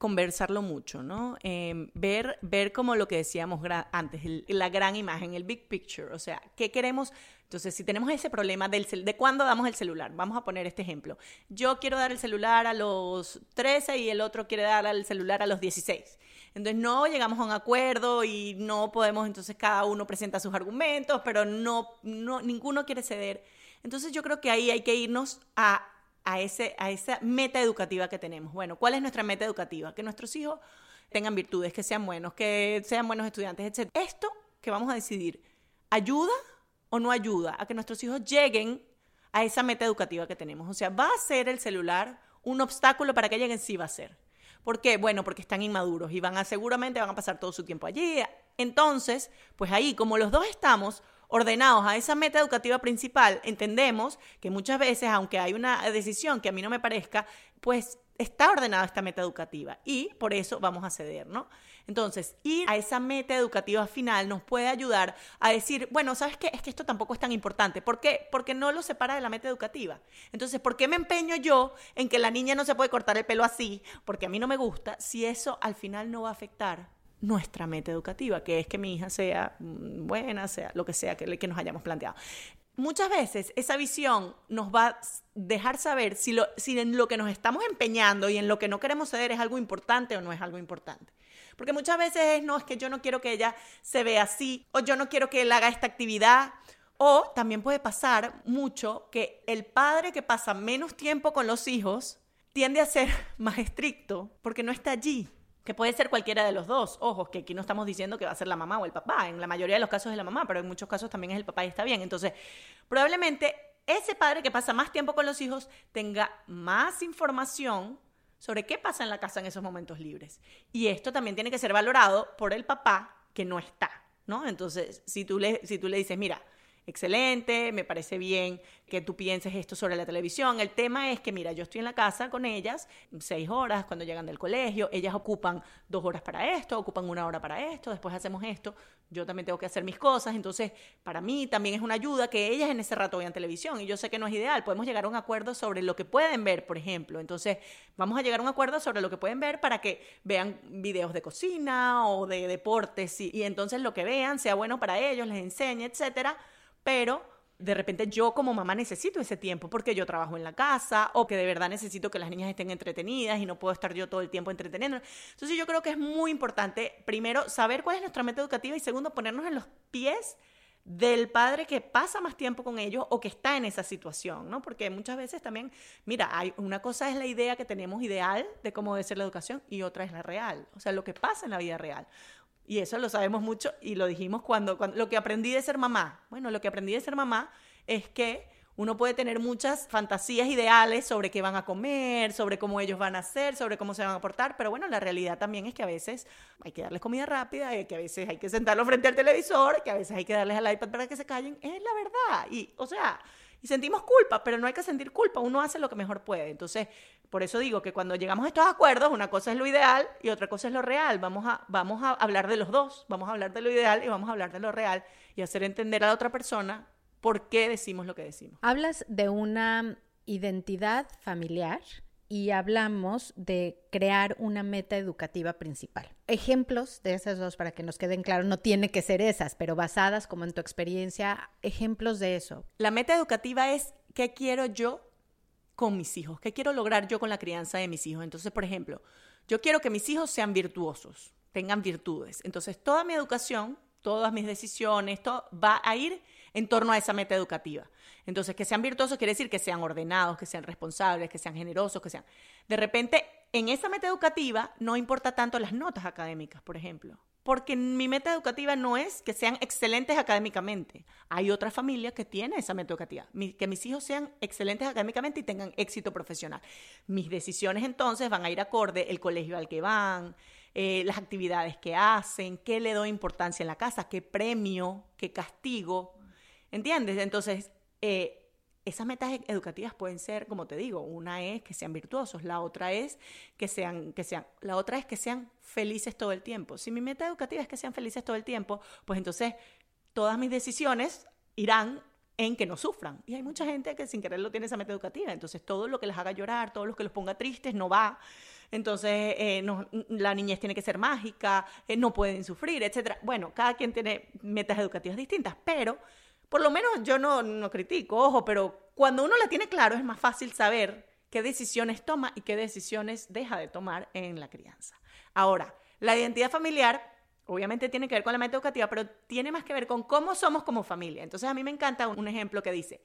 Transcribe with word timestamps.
conversarlo 0.00 0.62
mucho, 0.62 1.02
¿no? 1.02 1.36
Em, 1.42 1.90
ver, 1.92 2.38
ver 2.40 2.72
como 2.72 2.96
lo 2.96 3.06
que 3.06 3.16
decíamos 3.16 3.60
antes, 3.92 4.22
la 4.48 4.70
gran 4.70 4.96
imagen, 4.96 5.34
el 5.34 5.44
big 5.44 5.68
picture, 5.68 6.14
o 6.14 6.18
sea, 6.18 6.40
¿qué 6.56 6.70
queremos? 6.70 7.12
Entonces, 7.42 7.74
si 7.74 7.84
tenemos 7.84 8.10
ese 8.10 8.30
problema 8.30 8.68
del 8.68 8.86
de 9.04 9.16
cuándo 9.16 9.44
damos 9.44 9.66
el 9.68 9.74
celular, 9.74 10.12
vamos 10.14 10.38
a 10.38 10.44
poner 10.44 10.66
este 10.66 10.80
ejemplo. 10.80 11.18
Yo 11.50 11.80
quiero 11.80 11.98
dar 11.98 12.12
el 12.12 12.18
celular 12.18 12.66
a 12.66 12.72
los 12.72 13.40
13 13.54 13.98
y 13.98 14.08
el 14.08 14.22
otro 14.22 14.48
quiere 14.48 14.62
dar 14.62 14.86
el 14.86 15.04
celular 15.04 15.42
a 15.42 15.46
los 15.46 15.60
16. 15.60 16.18
Entonces, 16.54 16.80
no 16.80 17.06
llegamos 17.06 17.38
a 17.38 17.44
un 17.44 17.52
acuerdo 17.52 18.24
y 18.24 18.54
no 18.54 18.92
podemos, 18.92 19.26
entonces 19.26 19.54
cada 19.56 19.84
uno 19.84 20.06
presenta 20.06 20.40
sus 20.40 20.54
argumentos, 20.54 21.20
pero 21.24 21.44
no, 21.44 21.88
no 22.02 22.40
ninguno 22.40 22.86
quiere 22.86 23.02
ceder. 23.02 23.44
Entonces, 23.82 24.12
yo 24.12 24.22
creo 24.22 24.40
que 24.40 24.50
ahí 24.50 24.70
hay 24.70 24.80
que 24.80 24.94
irnos 24.94 25.40
a 25.56 25.86
a, 26.24 26.40
ese, 26.40 26.74
a 26.78 26.90
esa 26.90 27.18
meta 27.22 27.60
educativa 27.60 28.08
que 28.08 28.18
tenemos. 28.18 28.52
Bueno, 28.52 28.76
¿cuál 28.76 28.94
es 28.94 29.00
nuestra 29.00 29.22
meta 29.22 29.44
educativa? 29.44 29.94
Que 29.94 30.02
nuestros 30.02 30.34
hijos 30.36 30.60
tengan 31.10 31.34
virtudes, 31.34 31.72
que 31.72 31.82
sean 31.82 32.06
buenos, 32.06 32.34
que 32.34 32.82
sean 32.86 33.06
buenos 33.06 33.26
estudiantes, 33.26 33.78
etc. 33.78 33.90
Esto 33.94 34.30
que 34.60 34.70
vamos 34.70 34.90
a 34.90 34.94
decidir, 34.94 35.42
¿ayuda 35.90 36.32
o 36.88 36.98
no 36.98 37.10
ayuda 37.10 37.56
a 37.58 37.66
que 37.66 37.74
nuestros 37.74 38.02
hijos 38.04 38.24
lleguen 38.24 38.82
a 39.32 39.44
esa 39.44 39.62
meta 39.62 39.84
educativa 39.84 40.26
que 40.26 40.36
tenemos? 40.36 40.68
O 40.68 40.74
sea, 40.74 40.90
¿va 40.90 41.06
a 41.06 41.18
ser 41.18 41.48
el 41.48 41.58
celular 41.58 42.20
un 42.42 42.60
obstáculo 42.60 43.14
para 43.14 43.28
que 43.28 43.38
lleguen? 43.38 43.58
Sí 43.58 43.76
va 43.76 43.86
a 43.86 43.88
ser. 43.88 44.16
¿Por 44.62 44.80
qué? 44.80 44.98
Bueno, 44.98 45.24
porque 45.24 45.42
están 45.42 45.62
inmaduros 45.62 46.12
y 46.12 46.20
van 46.20 46.36
a 46.36 46.44
seguramente 46.44 47.00
van 47.00 47.10
a 47.10 47.14
pasar 47.14 47.40
todo 47.40 47.52
su 47.52 47.64
tiempo 47.64 47.86
allí. 47.86 48.22
Entonces, 48.58 49.30
pues 49.56 49.72
ahí, 49.72 49.94
como 49.94 50.18
los 50.18 50.30
dos 50.30 50.46
estamos 50.46 51.02
ordenados 51.30 51.86
a 51.86 51.96
esa 51.96 52.14
meta 52.14 52.40
educativa 52.40 52.78
principal, 52.78 53.40
entendemos 53.44 54.18
que 54.40 54.50
muchas 54.50 54.78
veces, 54.78 55.08
aunque 55.08 55.38
hay 55.38 55.54
una 55.54 55.88
decisión 55.90 56.40
que 56.40 56.48
a 56.48 56.52
mí 56.52 56.60
no 56.60 56.70
me 56.70 56.80
parezca, 56.80 57.26
pues 57.60 57.98
está 58.18 58.50
ordenada 58.50 58.84
esta 58.84 59.00
meta 59.00 59.22
educativa 59.22 59.78
y 59.84 60.12
por 60.18 60.34
eso 60.34 60.60
vamos 60.60 60.84
a 60.84 60.90
ceder, 60.90 61.26
¿no? 61.26 61.48
Entonces, 61.86 62.36
ir 62.42 62.68
a 62.68 62.76
esa 62.76 63.00
meta 63.00 63.34
educativa 63.34 63.86
final 63.86 64.28
nos 64.28 64.42
puede 64.42 64.68
ayudar 64.68 65.16
a 65.40 65.50
decir, 65.50 65.88
bueno, 65.90 66.14
¿sabes 66.14 66.36
qué? 66.36 66.50
Es 66.52 66.60
que 66.62 66.70
esto 66.70 66.84
tampoco 66.84 67.14
es 67.14 67.18
tan 67.18 67.32
importante. 67.32 67.80
¿Por 67.80 67.98
qué? 67.98 68.28
Porque 68.30 68.54
no 68.54 68.70
lo 68.72 68.82
separa 68.82 69.14
de 69.14 69.22
la 69.22 69.30
meta 69.30 69.48
educativa. 69.48 69.98
Entonces, 70.32 70.60
¿por 70.60 70.76
qué 70.76 70.86
me 70.86 70.96
empeño 70.96 71.36
yo 71.36 71.74
en 71.94 72.08
que 72.08 72.18
la 72.18 72.30
niña 72.30 72.54
no 72.54 72.64
se 72.64 72.74
puede 72.74 72.90
cortar 72.90 73.16
el 73.16 73.24
pelo 73.24 73.42
así? 73.42 73.82
Porque 74.04 74.26
a 74.26 74.28
mí 74.28 74.38
no 74.38 74.46
me 74.46 74.56
gusta, 74.56 75.00
si 75.00 75.24
eso 75.24 75.58
al 75.62 75.74
final 75.74 76.10
no 76.10 76.22
va 76.22 76.28
a 76.28 76.32
afectar 76.32 76.90
nuestra 77.20 77.66
meta 77.66 77.92
educativa, 77.92 78.42
que 78.42 78.60
es 78.60 78.66
que 78.66 78.78
mi 78.78 78.94
hija 78.94 79.10
sea 79.10 79.56
buena, 79.58 80.48
sea 80.48 80.70
lo 80.74 80.84
que 80.84 80.92
sea 80.92 81.16
que, 81.16 81.38
que 81.38 81.48
nos 81.48 81.58
hayamos 81.58 81.82
planteado. 81.82 82.16
Muchas 82.76 83.10
veces 83.10 83.52
esa 83.56 83.76
visión 83.76 84.34
nos 84.48 84.74
va 84.74 84.86
a 84.86 85.00
dejar 85.34 85.76
saber 85.76 86.16
si, 86.16 86.32
lo, 86.32 86.46
si 86.56 86.78
en 86.78 86.96
lo 86.96 87.08
que 87.08 87.18
nos 87.18 87.30
estamos 87.30 87.62
empeñando 87.68 88.30
y 88.30 88.38
en 88.38 88.48
lo 88.48 88.58
que 88.58 88.68
no 88.68 88.80
queremos 88.80 89.10
ceder 89.10 89.32
es 89.32 89.40
algo 89.40 89.58
importante 89.58 90.16
o 90.16 90.22
no 90.22 90.32
es 90.32 90.40
algo 90.40 90.56
importante. 90.56 91.12
Porque 91.56 91.74
muchas 91.74 91.98
veces 91.98 92.42
no, 92.42 92.56
es 92.56 92.64
que 92.64 92.78
yo 92.78 92.88
no 92.88 93.02
quiero 93.02 93.20
que 93.20 93.32
ella 93.32 93.54
se 93.82 94.02
vea 94.02 94.22
así, 94.22 94.66
o 94.72 94.80
yo 94.80 94.96
no 94.96 95.10
quiero 95.10 95.28
que 95.28 95.42
él 95.42 95.52
haga 95.52 95.68
esta 95.68 95.86
actividad, 95.86 96.54
o 96.96 97.30
también 97.34 97.60
puede 97.60 97.80
pasar 97.80 98.40
mucho 98.46 99.08
que 99.10 99.42
el 99.46 99.66
padre 99.66 100.12
que 100.12 100.22
pasa 100.22 100.54
menos 100.54 100.96
tiempo 100.96 101.34
con 101.34 101.46
los 101.46 101.68
hijos 101.68 102.18
tiende 102.52 102.80
a 102.80 102.86
ser 102.86 103.08
más 103.38 103.58
estricto 103.58 104.30
porque 104.40 104.62
no 104.62 104.72
está 104.72 104.92
allí 104.92 105.28
que 105.70 105.74
puede 105.74 105.92
ser 105.92 106.10
cualquiera 106.10 106.44
de 106.44 106.50
los 106.50 106.66
dos. 106.66 106.98
Ojo, 106.98 107.30
que 107.30 107.38
aquí 107.38 107.54
no 107.54 107.60
estamos 107.60 107.86
diciendo 107.86 108.18
que 108.18 108.24
va 108.24 108.32
a 108.32 108.34
ser 108.34 108.48
la 108.48 108.56
mamá 108.56 108.80
o 108.80 108.86
el 108.86 108.90
papá. 108.90 109.28
En 109.28 109.40
la 109.40 109.46
mayoría 109.46 109.76
de 109.76 109.80
los 109.80 109.88
casos 109.88 110.10
es 110.10 110.16
la 110.16 110.24
mamá, 110.24 110.44
pero 110.44 110.58
en 110.58 110.66
muchos 110.66 110.88
casos 110.88 111.08
también 111.08 111.30
es 111.30 111.36
el 111.36 111.44
papá 111.44 111.64
y 111.64 111.68
está 111.68 111.84
bien. 111.84 112.02
Entonces, 112.02 112.32
probablemente 112.88 113.54
ese 113.86 114.16
padre 114.16 114.42
que 114.42 114.50
pasa 114.50 114.72
más 114.72 114.90
tiempo 114.90 115.14
con 115.14 115.24
los 115.24 115.40
hijos 115.40 115.68
tenga 115.92 116.28
más 116.48 117.02
información 117.02 118.00
sobre 118.40 118.66
qué 118.66 118.78
pasa 118.78 119.04
en 119.04 119.10
la 119.10 119.18
casa 119.18 119.38
en 119.38 119.46
esos 119.46 119.62
momentos 119.62 120.00
libres. 120.00 120.40
Y 120.72 120.88
esto 120.88 121.12
también 121.12 121.36
tiene 121.36 121.52
que 121.52 121.58
ser 121.58 121.72
valorado 121.72 122.36
por 122.36 122.52
el 122.52 122.64
papá 122.64 123.14
que 123.32 123.44
no 123.44 123.60
está, 123.60 123.92
¿no? 124.26 124.48
Entonces, 124.48 125.04
si 125.06 125.24
tú 125.24 125.38
le, 125.38 125.64
si 125.64 125.78
tú 125.78 125.86
le 125.86 125.98
dices, 125.98 126.18
mira, 126.18 126.42
excelente, 126.86 127.72
me 127.72 127.84
parece 127.84 128.18
bien 128.18 128.60
que 128.90 129.00
tú 129.00 129.16
pienses 129.16 129.54
esto 129.54 129.76
sobre 129.76 129.96
la 129.96 130.04
televisión. 130.04 130.60
El 130.60 130.70
tema 130.70 131.12
es 131.12 131.20
que, 131.20 131.32
mira, 131.32 131.52
yo 131.52 131.62
estoy 131.62 131.78
en 131.78 131.84
la 131.84 131.94
casa 131.94 132.28
con 132.28 132.44
ellas 132.44 132.88
seis 133.20 133.48
horas 133.48 133.84
cuando 133.84 134.04
llegan 134.04 134.26
del 134.26 134.38
colegio, 134.38 134.88
ellas 134.92 135.14
ocupan 135.14 135.62
dos 135.88 136.04
horas 136.04 136.20
para 136.22 136.56
esto, 136.56 136.78
ocupan 136.78 137.08
una 137.08 137.26
hora 137.26 137.40
para 137.40 137.72
esto, 137.72 137.90
después 137.90 138.14
hacemos 138.14 138.42
esto, 138.42 138.74
yo 139.08 139.24
también 139.24 139.46
tengo 139.46 139.58
que 139.58 139.66
hacer 139.66 139.84
mis 139.84 139.98
cosas, 139.98 140.34
entonces 140.34 140.72
para 141.02 141.20
mí 141.20 141.46
también 141.46 141.76
es 141.76 141.80
una 141.80 141.94
ayuda 141.94 142.28
que 142.28 142.48
ellas 142.48 142.68
en 142.70 142.80
ese 142.80 142.94
rato 142.94 143.18
vean 143.18 143.32
televisión 143.32 143.80
y 143.80 143.86
yo 143.86 143.96
sé 143.96 144.10
que 144.10 144.18
no 144.18 144.26
es 144.26 144.34
ideal, 144.34 144.64
podemos 144.64 144.86
llegar 144.86 145.04
a 145.04 145.08
un 145.08 145.16
acuerdo 145.16 145.54
sobre 145.54 145.82
lo 145.82 145.94
que 145.94 146.04
pueden 146.04 146.42
ver, 146.44 146.66
por 146.66 146.76
ejemplo, 146.76 147.20
entonces 147.20 147.58
vamos 147.96 148.18
a 148.18 148.22
llegar 148.22 148.40
a 148.40 148.42
un 148.42 148.48
acuerdo 148.48 148.80
sobre 148.80 149.00
lo 149.00 149.08
que 149.08 149.16
pueden 149.16 149.38
ver 149.38 149.60
para 149.60 149.80
que 149.80 150.04
vean 150.24 150.58
videos 150.68 151.12
de 151.12 151.22
cocina 151.22 152.08
o 152.08 152.26
de 152.26 152.48
deportes 152.48 153.20
y, 153.20 153.30
y 153.32 153.44
entonces 153.44 153.80
lo 153.80 153.94
que 153.94 154.04
vean 154.04 154.38
sea 154.38 154.54
bueno 154.54 154.80
para 154.80 154.98
ellos, 154.98 155.28
les 155.28 155.38
enseñe, 155.38 155.84
etcétera 155.84 156.36
pero 156.82 157.22
de 157.60 157.74
repente 157.74 158.08
yo 158.08 158.32
como 158.32 158.54
mamá 158.54 158.74
necesito 158.74 159.20
ese 159.20 159.36
tiempo 159.36 159.68
porque 159.68 159.94
yo 159.94 160.06
trabajo 160.06 160.36
en 160.36 160.44
la 160.44 160.54
casa 160.54 161.10
o 161.14 161.26
que 161.26 161.36
de 161.36 161.44
verdad 161.44 161.68
necesito 161.68 162.10
que 162.10 162.18
las 162.18 162.30
niñas 162.30 162.48
estén 162.48 162.70
entretenidas 162.70 163.38
y 163.38 163.46
no 163.46 163.58
puedo 163.58 163.72
estar 163.72 163.92
yo 163.92 164.08
todo 164.08 164.22
el 164.22 164.30
tiempo 164.30 164.50
entreteniendo. 164.50 165.00
Entonces 165.32 165.56
yo 165.56 165.66
creo 165.66 165.82
que 165.82 165.90
es 165.90 165.98
muy 165.98 166.30
importante, 166.30 167.02
primero, 167.04 167.48
saber 167.48 167.82
cuál 167.82 167.96
es 167.96 168.02
nuestra 168.02 168.22
meta 168.22 168.40
educativa 168.40 168.76
y 168.76 168.80
segundo, 168.80 169.10
ponernos 169.14 169.46
en 169.46 169.54
los 169.54 169.68
pies 169.90 170.36
del 170.84 171.30
padre 171.30 171.66
que 171.66 171.80
pasa 171.82 172.20
más 172.20 172.36
tiempo 172.36 172.64
con 172.64 172.78
ellos 172.78 173.04
o 173.10 173.20
que 173.20 173.28
está 173.28 173.56
en 173.56 173.66
esa 173.66 173.82
situación, 173.82 174.48
¿no? 174.48 174.62
Porque 174.62 174.88
muchas 174.88 175.16
veces 175.16 175.42
también, 175.42 175.70
mira, 176.06 176.30
hay 176.32 176.54
una 176.56 176.80
cosa 176.80 177.10
es 177.10 177.16
la 177.16 177.26
idea 177.26 177.54
que 177.56 177.66
tenemos 177.66 178.02
ideal 178.02 178.46
de 178.62 178.72
cómo 178.72 178.94
debe 178.94 179.04
ser 179.04 179.18
la 179.18 179.24
educación 179.24 179.62
y 179.68 179.82
otra 179.82 180.04
es 180.04 180.12
la 180.12 180.22
real, 180.22 180.66
o 180.74 180.80
sea, 180.80 180.92
lo 180.92 181.04
que 181.04 181.12
pasa 181.12 181.44
en 181.44 181.50
la 181.50 181.58
vida 181.58 181.76
real. 181.76 182.06
Y 182.70 182.78
eso 182.78 182.98
lo 182.98 183.08
sabemos 183.08 183.42
mucho 183.42 183.72
y 183.80 183.96
lo 183.96 184.06
dijimos 184.06 184.42
cuando, 184.42 184.78
cuando, 184.78 184.96
lo 184.96 185.08
que 185.08 185.16
aprendí 185.16 185.50
de 185.50 185.60
ser 185.60 185.76
mamá. 185.76 186.20
Bueno, 186.30 186.52
lo 186.52 186.60
que 186.60 186.68
aprendí 186.68 186.92
de 186.92 187.00
ser 187.00 187.16
mamá 187.16 187.50
es 187.84 188.08
que 188.08 188.46
uno 188.76 188.96
puede 188.96 189.12
tener 189.12 189.40
muchas 189.40 189.88
fantasías 189.88 190.46
ideales 190.46 191.04
sobre 191.04 191.32
qué 191.32 191.42
van 191.42 191.56
a 191.56 191.64
comer, 191.64 192.32
sobre 192.32 192.60
cómo 192.60 192.80
ellos 192.80 192.96
van 192.96 193.16
a 193.16 193.18
hacer, 193.18 193.56
sobre 193.56 193.76
cómo 193.76 193.92
se 193.92 194.04
van 194.04 194.14
a 194.14 194.20
portar, 194.20 194.56
pero 194.56 194.70
bueno, 194.70 194.86
la 194.86 195.00
realidad 195.00 195.36
también 195.36 195.66
es 195.66 195.74
que 195.74 195.82
a 195.82 195.86
veces 195.86 196.28
hay 196.62 196.70
que 196.70 196.82
darles 196.82 197.00
comida 197.00 197.26
rápida, 197.26 197.70
que 197.88 197.94
a 197.96 197.98
veces 197.98 198.28
hay 198.28 198.36
que 198.36 198.48
sentarlos 198.48 198.86
frente 198.86 199.08
al 199.08 199.16
televisor, 199.16 199.82
que 199.82 199.90
a 199.90 199.94
veces 199.94 200.16
hay 200.16 200.24
que 200.24 200.34
darles 200.34 200.56
al 200.56 200.72
iPad 200.72 200.90
para 200.90 201.08
que 201.08 201.16
se 201.16 201.26
callen, 201.26 201.58
es 201.60 201.82
la 201.82 201.92
verdad. 201.92 202.46
Y, 202.52 202.70
o 202.76 202.86
sea, 202.86 203.18
y 203.62 203.66
sentimos 203.66 204.02
culpa, 204.02 204.42
pero 204.42 204.58
no 204.58 204.66
hay 204.66 204.72
que 204.72 204.82
sentir 204.82 205.12
culpa, 205.12 205.40
uno 205.40 205.60
hace 205.60 205.78
lo 205.78 205.88
que 205.88 205.96
mejor 205.96 206.22
puede. 206.22 206.50
Entonces, 206.50 206.88
por 207.28 207.42
eso 207.42 207.58
digo 207.58 207.82
que 207.82 207.92
cuando 207.92 208.16
llegamos 208.16 208.44
a 208.44 208.48
estos 208.48 208.66
acuerdos, 208.66 209.10
una 209.10 209.28
cosa 209.28 209.52
es 209.52 209.58
lo 209.58 209.66
ideal 209.66 210.06
y 210.22 210.30
otra 210.30 210.48
cosa 210.48 210.68
es 210.68 210.74
lo 210.74 210.82
real. 210.82 211.18
Vamos 211.18 211.44
a, 211.46 211.64
vamos 211.68 212.02
a 212.02 212.12
hablar 212.12 212.48
de 212.48 212.56
los 212.56 212.70
dos, 212.70 213.06
vamos 213.08 213.28
a 213.28 213.32
hablar 213.32 213.52
de 213.52 213.60
lo 213.60 213.70
ideal 213.70 214.02
y 214.04 214.08
vamos 214.08 214.28
a 214.28 214.32
hablar 214.32 214.52
de 214.52 214.60
lo 214.60 214.72
real 214.72 215.04
y 215.36 215.42
hacer 215.42 215.62
entender 215.62 216.02
a 216.04 216.08
la 216.08 216.14
otra 216.14 216.30
persona 216.30 216.88
por 217.20 217.48
qué 217.48 217.68
decimos 217.68 218.06
lo 218.06 218.14
que 218.14 218.24
decimos. 218.24 218.58
Hablas 218.62 219.04
de 219.08 219.28
una 219.28 219.98
identidad 220.26 221.06
familiar 221.20 221.80
y 222.30 222.50
hablamos 222.50 223.34
de 223.34 223.82
crear 223.90 224.36
una 224.38 224.62
meta 224.62 224.96
educativa 224.96 225.54
principal. 225.54 226.08
Ejemplos 226.28 227.02
de 227.02 227.14
esas 227.14 227.38
dos, 227.38 227.56
para 227.56 227.72
que 227.72 227.82
nos 227.82 227.98
queden 227.98 228.22
claros, 228.22 228.46
no 228.46 228.60
tiene 228.60 228.92
que 228.92 229.02
ser 229.02 229.20
esas, 229.20 229.56
pero 229.56 229.74
basadas 229.74 230.28
como 230.28 230.44
en 230.44 230.52
tu 230.52 230.60
experiencia, 230.60 231.50
ejemplos 231.62 232.20
de 232.20 232.36
eso. 232.36 232.64
La 232.78 232.92
meta 232.92 233.16
educativa 233.16 233.72
es 233.74 233.94
qué 234.14 234.32
quiero 234.32 234.66
yo 234.66 235.00
con 235.74 235.96
mis 235.96 236.16
hijos, 236.16 236.40
qué 236.40 236.52
quiero 236.52 236.72
lograr 236.72 237.08
yo 237.08 237.18
con 237.18 237.30
la 237.30 237.38
crianza 237.38 237.78
de 237.78 237.88
mis 237.88 238.06
hijos. 238.06 238.22
Entonces, 238.22 238.52
por 238.52 238.62
ejemplo, 238.62 239.02
yo 239.48 239.60
quiero 239.60 239.80
que 239.80 239.90
mis 239.90 240.08
hijos 240.08 240.30
sean 240.30 240.52
virtuosos, 240.52 241.34
tengan 241.50 241.82
virtudes. 241.82 242.42
Entonces, 242.44 242.80
toda 242.80 243.02
mi 243.02 243.12
educación, 243.14 243.76
todas 244.02 244.32
mis 244.32 244.46
decisiones, 244.46 245.20
todo 245.20 245.46
va 245.52 245.82
a 245.84 245.96
ir 245.96 246.22
en 246.54 246.68
torno 246.68 246.92
a 246.92 246.98
esa 246.98 247.12
meta 247.12 247.34
educativa. 247.34 247.88
Entonces, 248.26 248.54
que 248.54 248.64
sean 248.64 248.82
virtuosos 248.82 249.18
quiere 249.18 249.32
decir 249.32 249.50
que 249.50 249.58
sean 249.58 249.82
ordenados, 249.82 250.36
que 250.36 250.46
sean 250.46 250.62
responsables, 250.64 251.28
que 251.28 251.38
sean 251.38 251.54
generosos, 251.54 252.00
que 252.02 252.10
sean... 252.10 252.24
De 252.68 252.76
repente, 252.76 253.24
en 253.52 253.68
esa 253.68 253.88
meta 253.88 254.06
educativa 254.06 254.72
no 254.78 254.96
importa 254.96 255.32
tanto 255.32 255.58
las 255.58 255.72
notas 255.72 256.04
académicas, 256.04 256.62
por 256.62 256.76
ejemplo, 256.76 257.18
porque 257.42 257.74
mi 257.74 258.06
meta 258.06 258.32
educativa 258.32 258.76
no 258.76 258.96
es 258.96 259.22
que 259.22 259.32
sean 259.32 259.56
excelentes 259.60 260.18
académicamente. 260.18 261.04
Hay 261.28 261.50
otra 261.50 261.70
familia 261.70 262.12
que 262.12 262.24
tiene 262.24 262.56
esa 262.56 262.74
meta 262.74 262.92
educativa, 262.92 263.26
que 263.58 263.66
mis 263.66 263.84
hijos 263.86 264.04
sean 264.04 264.30
excelentes 264.40 264.86
académicamente 264.86 265.40
y 265.40 265.42
tengan 265.42 265.72
éxito 265.76 266.12
profesional. 266.12 266.60
Mis 267.06 267.30
decisiones 267.30 267.82
entonces 267.84 268.28
van 268.28 268.44
a 268.44 268.50
ir 268.50 268.60
acorde 268.60 269.10
el 269.10 269.20
colegio 269.20 269.56
al 269.56 269.68
que 269.68 269.80
van, 269.80 270.36
eh, 270.74 271.02
las 271.04 271.18
actividades 271.18 271.76
que 271.78 271.96
hacen, 271.96 272.58
qué 272.58 272.78
le 272.78 272.92
doy 272.92 273.08
importancia 273.08 273.64
en 273.64 273.68
la 273.68 273.76
casa, 273.76 274.08
qué 274.08 274.22
premio, 274.22 275.02
qué 275.16 275.32
castigo, 275.32 276.19
¿entiendes? 276.70 277.18
Entonces, 277.18 277.70
eh, 278.00 278.40
esas 278.84 279.06
metas 279.06 279.32
e-, 279.32 279.40
educativas 279.48 279.94
pueden 279.94 280.18
ser, 280.18 280.46
como 280.46 280.66
te 280.66 280.76
digo, 280.76 281.00
una 281.00 281.42
es 281.42 281.62
que 281.62 281.74
sean 281.74 281.92
virtuosos, 281.92 282.44
la 282.44 282.60
otra 282.60 282.92
es 282.92 283.18
que 283.56 283.68
sean, 283.68 284.12
que 284.12 284.24
sean, 284.24 284.46
la 284.60 284.76
otra 284.76 284.98
es 284.98 285.06
que 285.06 285.16
sean 285.16 285.50
felices 285.60 286.16
todo 286.16 286.32
el 286.32 286.42
tiempo. 286.42 286.78
Si 286.78 286.90
mi 286.90 287.00
meta 287.00 287.26
educativa 287.26 287.62
es 287.62 287.68
que 287.68 287.76
sean 287.76 287.92
felices 287.92 288.24
todo 288.24 288.36
el 288.36 288.44
tiempo, 288.44 288.80
pues 289.04 289.18
entonces 289.18 289.54
todas 290.12 290.38
mis 290.38 290.50
decisiones 290.50 291.26
irán 291.56 292.02
en 292.36 292.56
que 292.56 292.64
no 292.64 292.76
sufran. 292.76 293.22
Y 293.26 293.34
hay 293.34 293.42
mucha 293.42 293.66
gente 293.66 293.94
que 293.94 294.06
sin 294.06 294.22
querer 294.22 294.40
lo 294.40 294.50
tiene 294.50 294.64
esa 294.64 294.78
meta 294.78 294.92
educativa. 294.92 295.30
Entonces 295.30 295.62
todo 295.62 295.86
lo 295.88 296.00
que 296.00 296.06
les 296.06 296.16
haga 296.16 296.32
llorar, 296.32 296.72
todo 296.72 296.86
lo 296.86 296.96
que 296.96 297.02
los 297.02 297.12
ponga 297.12 297.36
tristes, 297.36 297.74
no 297.74 297.88
va. 297.88 298.18
Entonces 298.70 299.34
eh, 299.36 299.62
la 300.08 300.34
niñez 300.34 300.58
tiene 300.58 300.74
que 300.74 300.80
ser 300.80 300.96
mágica, 300.96 301.66
eh, 301.86 301.98
no 301.98 302.14
pueden 302.14 302.42
sufrir, 302.42 302.82
etc. 302.82 303.18
Bueno, 303.22 303.52
cada 303.52 303.74
quien 303.74 303.92
tiene 303.92 304.30
metas 304.40 304.78
educativas 304.78 305.18
distintas, 305.18 305.54
pero 305.62 305.98
por 306.50 306.60
lo 306.60 306.70
menos 306.70 306.90
yo 307.02 307.18
no, 307.18 307.42
no 307.42 307.70
critico, 307.70 308.18
ojo, 308.18 308.44
pero 308.44 308.90
cuando 308.94 309.24
uno 309.24 309.36
la 309.38 309.48
tiene 309.48 309.68
claro 309.68 309.94
es 309.94 310.04
más 310.04 310.20
fácil 310.20 310.52
saber 310.52 311.08
qué 311.30 311.42
decisiones 311.42 312.04
toma 312.04 312.32
y 312.34 312.42
qué 312.42 312.56
decisiones 312.56 313.32
deja 313.32 313.56
de 313.56 313.68
tomar 313.68 314.10
en 314.12 314.38
la 314.38 314.50
crianza. 314.50 315.00
Ahora, 315.32 315.74
la 316.00 316.16
identidad 316.16 316.50
familiar 316.50 317.00
obviamente 317.46 317.88
tiene 317.88 318.08
que 318.08 318.16
ver 318.16 318.24
con 318.24 318.32
la 318.32 318.38
meta 318.38 318.56
educativa, 318.56 318.88
pero 318.88 319.08
tiene 319.26 319.50
más 319.50 319.64
que 319.64 319.72
ver 319.72 319.86
con 319.86 320.02
cómo 320.02 320.34
somos 320.34 320.64
como 320.64 320.82
familia. 320.82 321.22
Entonces 321.22 321.48
a 321.48 321.54
mí 321.54 321.64
me 321.64 321.70
encanta 321.70 322.08
un 322.08 322.28
ejemplo 322.28 322.62
que 322.62 322.72
dice, 322.72 323.00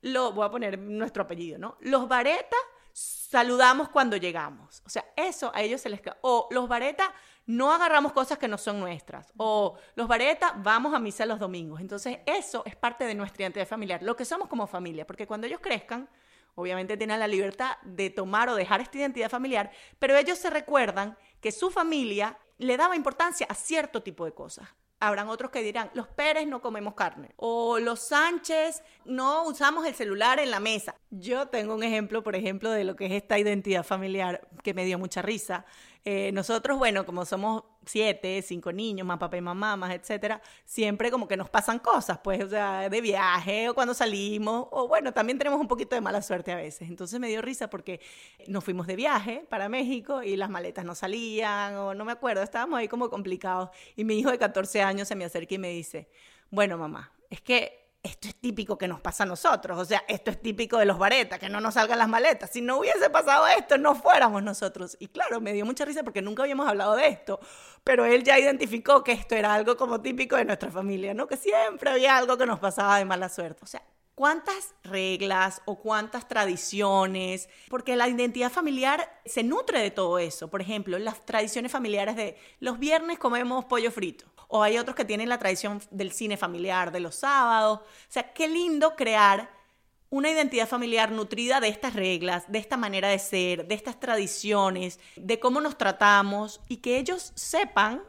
lo 0.00 0.32
voy 0.32 0.46
a 0.46 0.50
poner 0.50 0.78
nuestro 0.78 1.22
apellido, 1.22 1.58
¿no? 1.58 1.76
Los 1.80 2.08
Vareta 2.08 2.56
saludamos 2.92 3.88
cuando 3.90 4.16
llegamos. 4.16 4.82
O 4.84 4.88
sea, 4.88 5.04
eso 5.16 5.52
a 5.54 5.62
ellos 5.62 5.80
se 5.80 5.90
les... 5.90 6.00
O 6.22 6.48
los 6.50 6.68
Vareta 6.68 7.12
no 7.50 7.72
agarramos 7.72 8.12
cosas 8.12 8.38
que 8.38 8.46
no 8.46 8.56
son 8.56 8.78
nuestras. 8.78 9.32
O 9.36 9.76
los 9.96 10.06
Vareta, 10.06 10.54
vamos 10.58 10.94
a 10.94 11.00
misa 11.00 11.26
los 11.26 11.40
domingos. 11.40 11.80
Entonces, 11.80 12.18
eso 12.24 12.62
es 12.64 12.76
parte 12.76 13.04
de 13.04 13.14
nuestra 13.14 13.42
identidad 13.42 13.66
familiar, 13.66 14.02
lo 14.02 14.16
que 14.16 14.24
somos 14.24 14.48
como 14.48 14.66
familia, 14.66 15.06
porque 15.06 15.26
cuando 15.26 15.46
ellos 15.46 15.60
crezcan, 15.60 16.08
obviamente 16.54 16.96
tienen 16.96 17.18
la 17.18 17.26
libertad 17.26 17.76
de 17.82 18.10
tomar 18.10 18.48
o 18.48 18.54
dejar 18.54 18.80
esta 18.80 18.98
identidad 18.98 19.28
familiar, 19.28 19.70
pero 19.98 20.16
ellos 20.16 20.38
se 20.38 20.50
recuerdan 20.50 21.16
que 21.40 21.50
su 21.50 21.70
familia 21.70 22.38
le 22.58 22.76
daba 22.76 22.94
importancia 22.94 23.46
a 23.48 23.54
cierto 23.54 24.02
tipo 24.02 24.24
de 24.24 24.32
cosas. 24.32 24.68
Habrán 25.02 25.28
otros 25.28 25.50
que 25.50 25.62
dirán, 25.62 25.90
los 25.94 26.08
Pérez 26.08 26.46
no 26.46 26.60
comemos 26.60 26.92
carne. 26.92 27.30
O 27.36 27.78
los 27.78 28.00
Sánchez 28.00 28.82
no 29.06 29.44
usamos 29.44 29.86
el 29.86 29.94
celular 29.94 30.38
en 30.38 30.50
la 30.50 30.60
mesa. 30.60 30.94
Yo 31.08 31.48
tengo 31.48 31.74
un 31.74 31.82
ejemplo, 31.82 32.22
por 32.22 32.36
ejemplo, 32.36 32.70
de 32.70 32.84
lo 32.84 32.96
que 32.96 33.06
es 33.06 33.12
esta 33.12 33.38
identidad 33.38 33.82
familiar 33.82 34.46
que 34.62 34.74
me 34.74 34.84
dio 34.84 34.98
mucha 34.98 35.22
risa. 35.22 35.64
Eh, 36.04 36.32
nosotros, 36.32 36.78
bueno, 36.78 37.04
como 37.04 37.26
somos 37.26 37.62
siete, 37.84 38.40
cinco 38.42 38.72
niños, 38.72 39.06
más 39.06 39.18
papá 39.18 39.36
y 39.36 39.40
mamá, 39.42 39.76
más 39.76 39.92
etcétera, 39.94 40.40
siempre 40.64 41.10
como 41.10 41.28
que 41.28 41.36
nos 41.36 41.50
pasan 41.50 41.78
cosas, 41.78 42.18
pues, 42.22 42.42
o 42.42 42.48
sea, 42.48 42.88
de 42.88 43.00
viaje 43.00 43.68
o 43.68 43.74
cuando 43.74 43.92
salimos, 43.92 44.66
o 44.70 44.88
bueno, 44.88 45.12
también 45.12 45.38
tenemos 45.38 45.60
un 45.60 45.68
poquito 45.68 45.94
de 45.94 46.00
mala 46.00 46.22
suerte 46.22 46.52
a 46.52 46.56
veces. 46.56 46.88
Entonces 46.88 47.20
me 47.20 47.28
dio 47.28 47.42
risa 47.42 47.68
porque 47.68 48.00
nos 48.48 48.64
fuimos 48.64 48.86
de 48.86 48.96
viaje 48.96 49.46
para 49.48 49.68
México 49.68 50.22
y 50.22 50.36
las 50.36 50.48
maletas 50.50 50.84
no 50.84 50.94
salían, 50.94 51.76
o 51.76 51.94
no 51.94 52.04
me 52.04 52.12
acuerdo, 52.12 52.42
estábamos 52.42 52.78
ahí 52.78 52.88
como 52.88 53.10
complicados. 53.10 53.70
Y 53.96 54.04
mi 54.04 54.18
hijo 54.18 54.30
de 54.30 54.38
14 54.38 54.82
años 54.82 55.08
se 55.08 55.16
me 55.16 55.24
acerca 55.24 55.54
y 55.54 55.58
me 55.58 55.68
dice, 55.70 56.08
bueno, 56.50 56.78
mamá, 56.78 57.12
es 57.28 57.40
que 57.40 57.79
esto 58.02 58.28
es 58.28 58.36
típico 58.36 58.78
que 58.78 58.88
nos 58.88 59.00
pasa 59.00 59.24
a 59.24 59.26
nosotros, 59.26 59.78
o 59.78 59.84
sea, 59.84 60.02
esto 60.08 60.30
es 60.30 60.40
típico 60.40 60.78
de 60.78 60.86
los 60.86 60.98
baretas, 60.98 61.38
que 61.38 61.50
no 61.50 61.60
nos 61.60 61.74
salgan 61.74 61.98
las 61.98 62.08
maletas. 62.08 62.50
Si 62.50 62.62
no 62.62 62.78
hubiese 62.78 63.10
pasado 63.10 63.46
esto, 63.46 63.76
no 63.76 63.94
fuéramos 63.94 64.42
nosotros. 64.42 64.96
Y 65.00 65.08
claro, 65.08 65.40
me 65.40 65.52
dio 65.52 65.66
mucha 65.66 65.84
risa 65.84 66.02
porque 66.02 66.22
nunca 66.22 66.42
habíamos 66.42 66.66
hablado 66.66 66.96
de 66.96 67.08
esto, 67.08 67.40
pero 67.84 68.06
él 68.06 68.24
ya 68.24 68.38
identificó 68.38 69.04
que 69.04 69.12
esto 69.12 69.34
era 69.34 69.52
algo 69.52 69.76
como 69.76 70.00
típico 70.00 70.36
de 70.36 70.46
nuestra 70.46 70.70
familia, 70.70 71.12
¿no? 71.12 71.26
Que 71.26 71.36
siempre 71.36 71.90
había 71.90 72.16
algo 72.16 72.38
que 72.38 72.46
nos 72.46 72.58
pasaba 72.58 72.96
de 72.98 73.04
mala 73.04 73.28
suerte. 73.28 73.60
O 73.64 73.66
sea, 73.66 73.82
¿cuántas 74.14 74.74
reglas 74.82 75.60
o 75.66 75.78
cuántas 75.78 76.26
tradiciones? 76.26 77.50
Porque 77.68 77.96
la 77.96 78.08
identidad 78.08 78.50
familiar 78.50 79.20
se 79.26 79.42
nutre 79.42 79.80
de 79.80 79.90
todo 79.90 80.18
eso. 80.18 80.48
Por 80.48 80.62
ejemplo, 80.62 80.98
las 80.98 81.26
tradiciones 81.26 81.70
familiares 81.70 82.16
de 82.16 82.38
los 82.60 82.78
viernes 82.78 83.18
comemos 83.18 83.66
pollo 83.66 83.90
frito 83.90 84.26
o 84.50 84.62
hay 84.62 84.78
otros 84.78 84.96
que 84.96 85.04
tienen 85.04 85.28
la 85.28 85.38
tradición 85.38 85.80
del 85.90 86.12
cine 86.12 86.36
familiar 86.36 86.92
de 86.92 87.00
los 87.00 87.14
sábados. 87.14 87.78
O 87.80 88.12
sea, 88.12 88.32
qué 88.32 88.48
lindo 88.48 88.96
crear 88.96 89.48
una 90.10 90.28
identidad 90.28 90.68
familiar 90.68 91.12
nutrida 91.12 91.60
de 91.60 91.68
estas 91.68 91.94
reglas, 91.94 92.50
de 92.50 92.58
esta 92.58 92.76
manera 92.76 93.08
de 93.08 93.18
ser, 93.20 93.68
de 93.68 93.76
estas 93.76 94.00
tradiciones, 94.00 94.98
de 95.14 95.38
cómo 95.38 95.60
nos 95.60 95.78
tratamos 95.78 96.60
y 96.68 96.78
que 96.78 96.98
ellos 96.98 97.32
sepan 97.36 98.02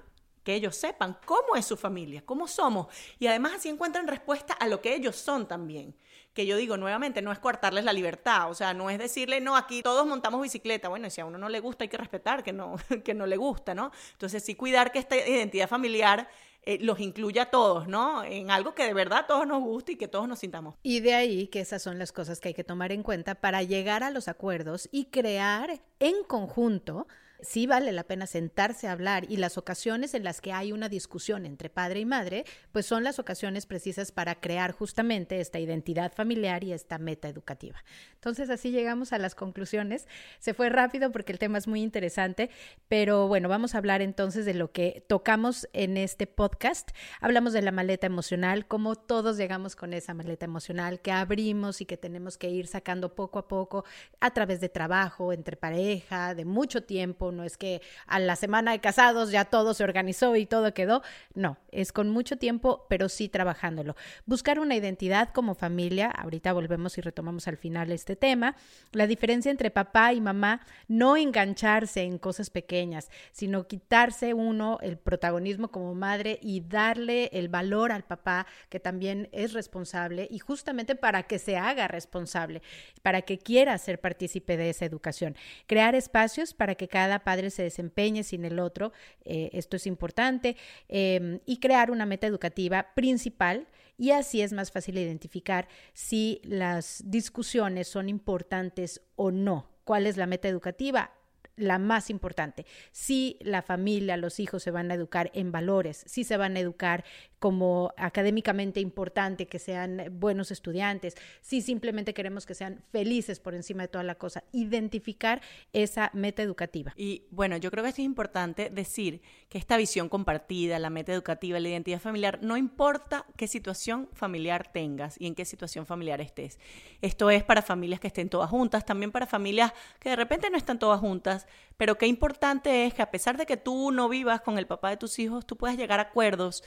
que 0.44 0.56
ellos 0.56 0.76
sepan 0.76 1.18
cómo 1.26 1.56
es 1.56 1.66
su 1.66 1.78
familia, 1.78 2.24
cómo 2.26 2.48
somos. 2.48 2.88
Y 3.20 3.28
además 3.28 3.54
así 3.58 3.70
encuentran 3.70 4.08
respuesta 4.08 4.54
a 4.54 4.68
lo 4.68 4.82
que 4.82 4.96
ellos 4.96 5.16
son 5.16 5.48
también. 5.48 5.96
Que 6.34 6.46
yo 6.46 6.56
digo 6.56 6.78
nuevamente, 6.78 7.22
no 7.22 7.32
es 7.32 7.40
cortarles 7.40 7.84
la 7.84 7.92
libertad, 7.92 8.50
o 8.50 8.54
sea, 8.54 8.74
no 8.74 8.90
es 8.90 8.98
decirle, 8.98 9.42
no, 9.42 9.58
aquí 9.58 9.82
todos 9.82 10.06
montamos 10.08 10.42
bicicleta. 10.42 10.88
Bueno, 10.88 11.08
y 11.08 11.10
si 11.10 11.20
a 11.20 11.26
uno 11.26 11.38
no 11.38 11.50
le 11.50 11.60
gusta, 11.60 11.84
hay 11.84 11.90
que 11.90 11.98
respetar 11.98 12.42
que 12.42 12.54
no, 12.54 12.76
que 13.04 13.14
no 13.14 13.26
le 13.26 13.38
gusta, 13.38 13.76
¿no? 13.76 13.92
Entonces 14.14 14.44
sí 14.44 14.56
cuidar 14.56 14.92
que 14.92 15.00
esta 15.00 15.16
identidad 15.16 15.68
familiar 15.68 16.30
eh, 16.64 16.78
los 16.80 17.00
incluya 17.00 17.44
a 17.44 17.46
todos, 17.48 17.88
¿no? 17.88 18.24
En 18.24 18.52
algo 18.52 18.76
que 18.76 18.84
de 18.84 18.94
verdad 18.94 19.20
a 19.20 19.28
todos 19.28 19.48
nos 19.48 19.62
guste 19.62 19.94
y 19.94 19.96
que 19.96 20.08
todos 20.08 20.28
nos 20.28 20.40
sintamos. 20.40 20.76
Y 20.84 21.00
de 21.00 21.16
ahí 21.16 21.48
que 21.48 21.60
esas 21.60 21.82
son 21.82 21.98
las 21.98 22.12
cosas 22.12 22.40
que 22.40 22.50
hay 22.50 22.54
que 22.54 22.64
tomar 22.64 22.92
en 22.92 23.02
cuenta 23.02 23.34
para 23.34 23.64
llegar 23.64 24.04
a 24.04 24.12
los 24.12 24.28
acuerdos 24.28 24.88
y 24.92 25.06
crear 25.06 25.82
en 26.00 26.24
conjunto 26.24 27.08
sí 27.42 27.68
vale 27.68 27.92
la 27.92 28.04
pena 28.04 28.28
sentarse 28.28 28.88
a 28.88 28.92
hablar 28.92 29.26
y 29.30 29.38
las 29.38 29.58
ocasiones 29.58 30.14
en 30.14 30.24
las 30.24 30.42
que 30.42 30.54
hay 30.54 30.72
una 30.72 30.90
discusión 30.90 31.46
entre 31.46 31.70
padre 31.70 32.02
y 32.02 32.06
madre, 32.06 32.46
pues 32.72 32.86
son 32.86 33.04
las 33.04 33.20
ocasiones 33.20 33.66
precisas 33.66 34.12
para 34.12 34.36
crear 34.36 34.72
justamente 34.72 35.40
esta 35.40 35.60
identidad 35.60 36.14
familiar 36.14 36.64
y 36.64 36.74
esta 36.74 36.98
meta 36.98 37.28
educativa. 37.28 37.84
Entonces 38.16 38.50
así 38.50 38.72
llegamos 38.72 39.14
a 39.14 39.18
las 39.18 39.36
conclusiones. 39.36 40.08
Se 40.40 40.54
fue 40.54 40.70
rápido 40.70 41.12
porque 41.12 41.32
el 41.32 41.40
tema 41.40 41.58
es 41.58 41.68
muy 41.68 41.82
interesante, 41.82 42.50
pero 42.88 43.28
bueno, 43.28 43.50
vamos 43.50 43.76
a 43.76 43.80
hablar 43.80 44.02
entonces 44.02 44.46
de 44.46 44.54
lo 44.54 44.72
que 44.72 45.04
tocamos 45.08 45.68
en 45.74 45.98
este 45.98 46.28
podcast. 46.28 46.92
Hablamos 47.20 47.54
de 47.54 47.62
la 47.62 47.72
maleta 47.72 48.08
emocional, 48.08 48.68
cómo 48.68 48.96
todos 48.96 49.38
llegamos 49.38 49.76
con 49.76 49.94
esa 49.94 50.14
maleta 50.14 50.46
emocional 50.46 51.02
que 51.02 51.12
abrimos 51.12 51.82
y 51.82 51.86
que 51.86 51.98
tenemos 51.98 52.38
que 52.38 52.50
ir 52.50 52.68
sacando 52.68 53.16
poco 53.16 53.40
a 53.40 53.48
poco 53.48 53.86
a 54.20 54.32
través 54.32 54.62
de 54.62 54.70
trabajo, 54.70 55.34
entre 55.34 55.58
pareja, 55.58 56.36
de 56.36 56.46
mucho 56.46 56.84
tiempo 56.84 57.31
no 57.32 57.44
es 57.44 57.58
que 57.58 57.82
a 58.08 58.20
la 58.20 58.36
semana 58.36 58.72
de 58.72 58.80
casados 58.80 59.32
ya 59.32 59.46
todo 59.46 59.74
se 59.74 59.84
organizó 59.84 60.36
y 60.36 60.46
todo 60.46 60.74
quedó, 60.74 61.02
no, 61.34 61.58
es 61.72 61.92
con 61.92 62.10
mucho 62.10 62.38
tiempo, 62.38 62.86
pero 62.90 63.10
sí 63.10 63.30
trabajándolo. 63.30 63.96
Buscar 64.26 64.60
una 64.60 64.76
identidad 64.76 65.30
como 65.30 65.56
familia, 65.56 66.10
ahorita 66.10 66.54
volvemos 66.54 66.98
y 66.98 67.02
retomamos 67.02 67.48
al 67.48 67.58
final 67.58 67.92
este 67.92 68.16
tema, 68.16 68.56
la 68.92 69.08
diferencia 69.08 69.52
entre 69.52 69.72
papá 69.72 70.14
y 70.14 70.22
mamá, 70.22 70.62
no 70.88 71.18
engancharse 71.18 72.04
en 72.04 72.18
cosas 72.18 72.50
pequeñas, 72.50 73.10
sino 73.32 73.68
quitarse 73.68 74.34
uno 74.34 74.78
el 74.82 74.98
protagonismo 74.98 75.70
como 75.70 75.96
madre 75.96 76.40
y 76.42 76.62
darle 76.62 77.30
el 77.34 77.50
valor 77.50 77.92
al 77.92 78.04
papá, 78.04 78.46
que 78.70 78.80
también 78.80 79.30
es 79.32 79.54
responsable, 79.54 80.28
y 80.30 80.40
justamente 80.40 80.96
para 80.96 81.24
que 81.24 81.40
se 81.40 81.58
haga 81.58 81.88
responsable, 81.88 82.62
para 83.02 83.22
que 83.22 83.38
quiera 83.38 83.78
ser 83.78 84.00
partícipe 84.00 84.58
de 84.58 84.70
esa 84.70 84.86
educación. 84.86 85.36
Crear 85.68 85.96
espacios 85.96 86.54
para 86.54 86.76
que 86.76 86.88
cada 86.88 87.21
padre 87.24 87.50
se 87.50 87.64
desempeñe 87.64 88.24
sin 88.24 88.46
el 88.46 88.60
otro, 88.60 88.92
eh, 89.26 89.50
esto 89.54 89.78
es 89.78 89.88
importante, 89.88 90.56
em, 90.88 91.40
y 91.46 91.58
crear 91.58 91.92
una 91.92 92.06
meta 92.06 92.28
educativa 92.28 92.88
principal 92.96 93.68
y 93.98 94.12
así 94.12 94.42
es 94.42 94.52
más 94.54 94.72
fácil 94.72 94.98
identificar 94.98 95.68
si 95.94 96.42
las 96.44 97.04
discusiones 97.06 97.88
son 97.88 98.10
importantes 98.10 99.02
o 99.16 99.32
no. 99.32 99.70
¿Cuál 99.84 100.08
es 100.08 100.18
la 100.18 100.26
meta 100.26 100.48
educativa? 100.48 101.12
La 101.62 101.80
más 101.80 102.10
importante. 102.10 102.66
Si 102.92 103.38
la 103.42 103.62
familia, 103.62 104.18
los 104.18 104.40
hijos 104.40 104.64
se 104.64 104.72
van 104.72 104.92
a 104.92 104.96
educar 104.96 105.32
en 105.34 105.52
valores, 105.52 106.04
si 106.08 106.24
se 106.24 106.38
van 106.38 106.58
a 106.58 106.60
educar 106.60 107.06
como 107.40 107.92
académicamente 107.98 108.80
importante, 108.80 109.48
que 109.48 109.58
sean 109.58 110.04
buenos 110.20 110.52
estudiantes, 110.52 111.16
si 111.42 111.62
simplemente 111.62 112.14
queremos 112.14 112.46
que 112.46 112.54
sean 112.54 112.84
felices 112.92 113.40
por 113.40 113.56
encima 113.56 113.82
de 113.82 113.88
toda 113.88 114.04
la 114.04 114.16
cosa, 114.16 114.44
identificar 114.52 115.42
esa 115.74 116.12
meta 116.14 116.44
educativa. 116.44 116.94
Y 116.96 117.24
bueno, 117.32 117.58
yo 117.58 117.72
creo 117.72 117.84
que 117.84 117.90
es 117.90 118.00
importante 118.00 118.70
decir 118.70 119.22
que 119.50 119.58
esta 119.58 119.78
visión 119.78 120.08
compartida, 120.08 120.78
la 120.78 120.92
meta 120.92 121.14
educativa, 121.14 121.60
la 121.60 121.70
identidad 121.70 122.00
familiar, 122.00 122.40
no 122.44 122.58
importa 122.58 123.26
qué 123.38 123.48
situación 123.48 124.08
familiar 124.14 124.72
tengas 124.72 125.20
y 125.20 125.26
en 125.26 125.34
qué 125.34 125.46
situación 125.46 125.88
familiar 125.88 126.22
estés. 126.22 126.60
Esto 127.02 127.32
es 127.32 127.44
para 127.44 127.64
familias 127.64 128.00
que 128.00 128.08
estén 128.08 128.30
todas 128.30 128.50
juntas, 128.52 128.86
también 128.86 129.12
para 129.12 129.26
familias 129.26 129.74
que 130.00 130.10
de 130.10 130.16
repente 130.16 130.50
no 130.50 130.58
están 130.58 130.78
todas 130.78 131.00
juntas, 131.00 131.48
pero 131.78 131.98
qué 131.98 132.08
importante 132.08 132.86
es 132.86 132.94
que 132.94 133.02
a 133.02 133.12
pesar 133.12 133.38
de 133.38 133.46
que 133.46 133.58
tú 133.58 133.92
no 133.92 134.08
vivas 134.08 134.42
con 134.42 134.58
el 134.58 134.68
papá 134.68 134.90
de 134.90 134.98
tus 134.98 135.18
hijos, 135.20 135.46
tú 135.46 135.58
puedas 135.58 135.78
llegar 135.78 136.00
a 136.00 136.04
acuerdos 136.04 136.64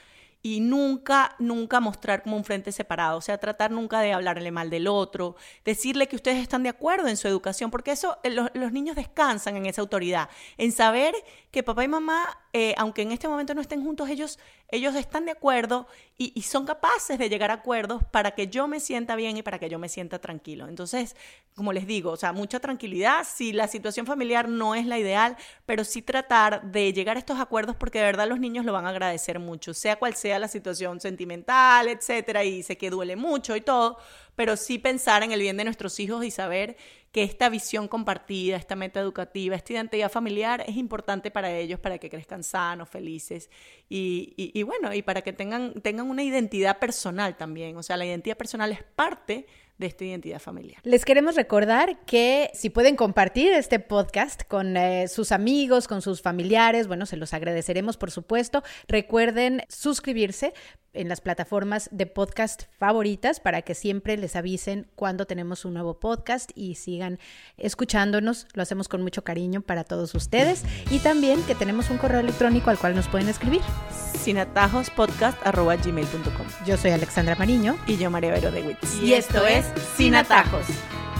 y 0.46 0.60
nunca, 0.60 1.34
nunca 1.38 1.80
mostrar 1.80 2.22
como 2.22 2.36
un 2.36 2.44
frente 2.44 2.70
separado, 2.70 3.16
o 3.16 3.22
sea, 3.22 3.38
tratar 3.38 3.70
nunca 3.70 4.00
de 4.00 4.12
hablarle 4.12 4.50
mal 4.50 4.68
del 4.68 4.88
otro, 4.88 5.36
decirle 5.64 6.06
que 6.06 6.16
ustedes 6.16 6.42
están 6.42 6.62
de 6.62 6.68
acuerdo 6.68 7.08
en 7.08 7.16
su 7.16 7.26
educación, 7.26 7.70
porque 7.70 7.92
eso, 7.92 8.18
eh, 8.22 8.30
los, 8.30 8.70
niños 8.70 8.94
descansan 8.94 9.56
en 9.56 9.64
esa 9.64 9.80
autoridad, 9.80 10.28
en 10.58 10.70
saber 10.70 11.14
que 11.50 11.62
papá 11.62 11.82
y 11.84 11.88
mamá, 11.88 12.42
eh, 12.52 12.74
aunque 12.76 13.00
en 13.00 13.12
este 13.12 13.26
momento 13.26 13.54
no 13.54 13.62
estén 13.62 13.82
juntos, 13.82 14.10
ellos, 14.10 14.38
ellos 14.68 14.94
están 14.94 15.24
de 15.24 15.32
acuerdo 15.32 15.86
y, 16.16 16.42
son 16.42 16.64
capaces 16.64 17.18
de 17.18 17.28
llegar 17.28 17.50
a 17.50 17.54
acuerdos 17.54 18.04
para 18.04 18.32
que 18.32 18.46
yo 18.46 18.68
me 18.68 18.78
sienta 18.80 19.16
bien 19.16 19.36
y 19.36 19.42
para 19.42 19.58
que 19.58 19.68
yo 19.68 19.78
me 19.78 19.88
sienta 19.88 20.20
tranquilo. 20.20 20.68
Entonces, 20.68 21.16
como 21.54 21.72
les 21.72 21.86
digo, 21.86 22.12
o 22.12 22.16
sea, 22.16 22.32
mucha 22.32 22.60
tranquilidad, 22.60 23.26
si 23.28 23.52
la 23.52 23.66
situación 23.66 24.06
familiar 24.06 24.48
no 24.48 24.74
es 24.74 24.86
la 24.86 24.98
ideal, 24.98 25.36
pero 25.66 25.84
sí 25.84 26.02
tratar 26.02 26.62
de 26.70 26.92
llegar 26.92 27.16
a 27.16 27.20
estos 27.20 27.40
acuerdos 27.40 27.76
porque 27.76 27.98
de 27.98 28.04
verdad 28.04 28.28
los 28.28 28.38
niños 28.38 28.64
lo 28.64 28.72
van 28.72 28.86
a 28.86 28.90
agradecer 28.90 29.38
mucho, 29.38 29.74
sea 29.74 29.96
cual 29.96 30.14
sea 30.14 30.38
la 30.38 30.48
situación 30.48 31.00
sentimental, 31.00 31.88
etcétera, 31.88 32.44
y 32.44 32.62
sé 32.62 32.76
que 32.76 32.90
duele 32.90 33.16
mucho 33.16 33.56
y 33.56 33.60
todo, 33.60 33.98
pero 34.36 34.56
sí 34.56 34.78
pensar 34.78 35.22
en 35.22 35.32
el 35.32 35.40
bien 35.40 35.56
de 35.56 35.64
nuestros 35.64 35.98
hijos 35.98 36.24
y 36.24 36.30
saber 36.30 36.76
que 37.14 37.22
esta 37.22 37.48
visión 37.48 37.86
compartida, 37.86 38.56
esta 38.56 38.74
meta 38.74 38.98
educativa, 38.98 39.54
esta 39.54 39.72
identidad 39.72 40.10
familiar 40.10 40.64
es 40.66 40.76
importante 40.76 41.30
para 41.30 41.56
ellos, 41.56 41.78
para 41.78 41.98
que 41.98 42.10
crezcan 42.10 42.42
sanos, 42.42 42.88
felices 42.88 43.50
y, 43.88 44.34
y, 44.36 44.62
bueno, 44.64 44.92
y 44.92 45.02
para 45.02 45.22
que 45.22 45.32
tengan, 45.32 45.74
tengan 45.80 46.10
una 46.10 46.24
identidad 46.24 46.80
personal 46.80 47.36
también. 47.36 47.76
O 47.76 47.84
sea, 47.84 47.96
la 47.96 48.04
identidad 48.04 48.36
personal 48.36 48.72
es 48.72 48.82
parte 48.82 49.46
de 49.78 49.86
esta 49.86 50.04
identidad 50.04 50.40
familiar. 50.40 50.80
Les 50.82 51.04
queremos 51.04 51.36
recordar 51.36 52.04
que 52.04 52.50
si 52.52 52.68
pueden 52.68 52.96
compartir 52.96 53.52
este 53.52 53.78
podcast 53.78 54.42
con 54.48 54.76
eh, 54.76 55.06
sus 55.06 55.30
amigos, 55.30 55.86
con 55.86 56.02
sus 56.02 56.20
familiares, 56.20 56.88
bueno, 56.88 57.06
se 57.06 57.16
los 57.16 57.32
agradeceremos 57.32 57.96
por 57.96 58.10
supuesto. 58.10 58.64
Recuerden 58.88 59.62
suscribirse 59.68 60.52
en 60.94 61.08
las 61.08 61.20
plataformas 61.20 61.88
de 61.92 62.06
podcast 62.06 62.62
favoritas 62.78 63.40
para 63.40 63.60
que 63.62 63.74
siempre 63.74 64.16
les 64.16 64.36
avisen 64.36 64.86
cuando 64.96 65.26
tenemos 65.26 65.64
un 65.64 65.74
nuevo 65.74 65.98
podcast 66.00 66.50
y 66.54 66.76
sigan 66.76 67.18
escuchándonos. 67.56 68.46
Lo 68.54 68.62
hacemos 68.62 68.88
con 68.88 69.02
mucho 69.02 69.24
cariño 69.24 69.60
para 69.60 69.82
todos 69.84 70.14
ustedes 70.14 70.62
y 70.90 71.00
también 71.00 71.42
que 71.42 71.54
tenemos 71.54 71.90
un 71.90 71.98
correo 71.98 72.20
electrónico 72.20 72.70
al 72.70 72.78
cual 72.78 72.94
nos 72.94 73.08
pueden 73.08 73.28
escribir. 73.28 73.60
sinatajospodcast.gmail.com 73.90 76.46
Yo 76.66 76.76
soy 76.76 76.92
Alexandra 76.92 77.34
Mariño 77.36 77.76
y 77.86 77.96
yo 77.96 78.10
María 78.10 78.32
Vero 78.32 78.50
de 78.50 78.62
Witz. 78.62 79.02
Y 79.02 79.14
esto 79.14 79.46
es 79.46 79.64
Sin 79.96 80.14
Atajos. 80.14 80.66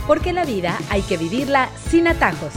Porque 0.07 0.33
la 0.33 0.45
vida 0.45 0.79
hay 0.91 1.03
que 1.03 1.17
vivirla 1.17 1.71
sin 1.89 2.07
atajos. 2.07 2.53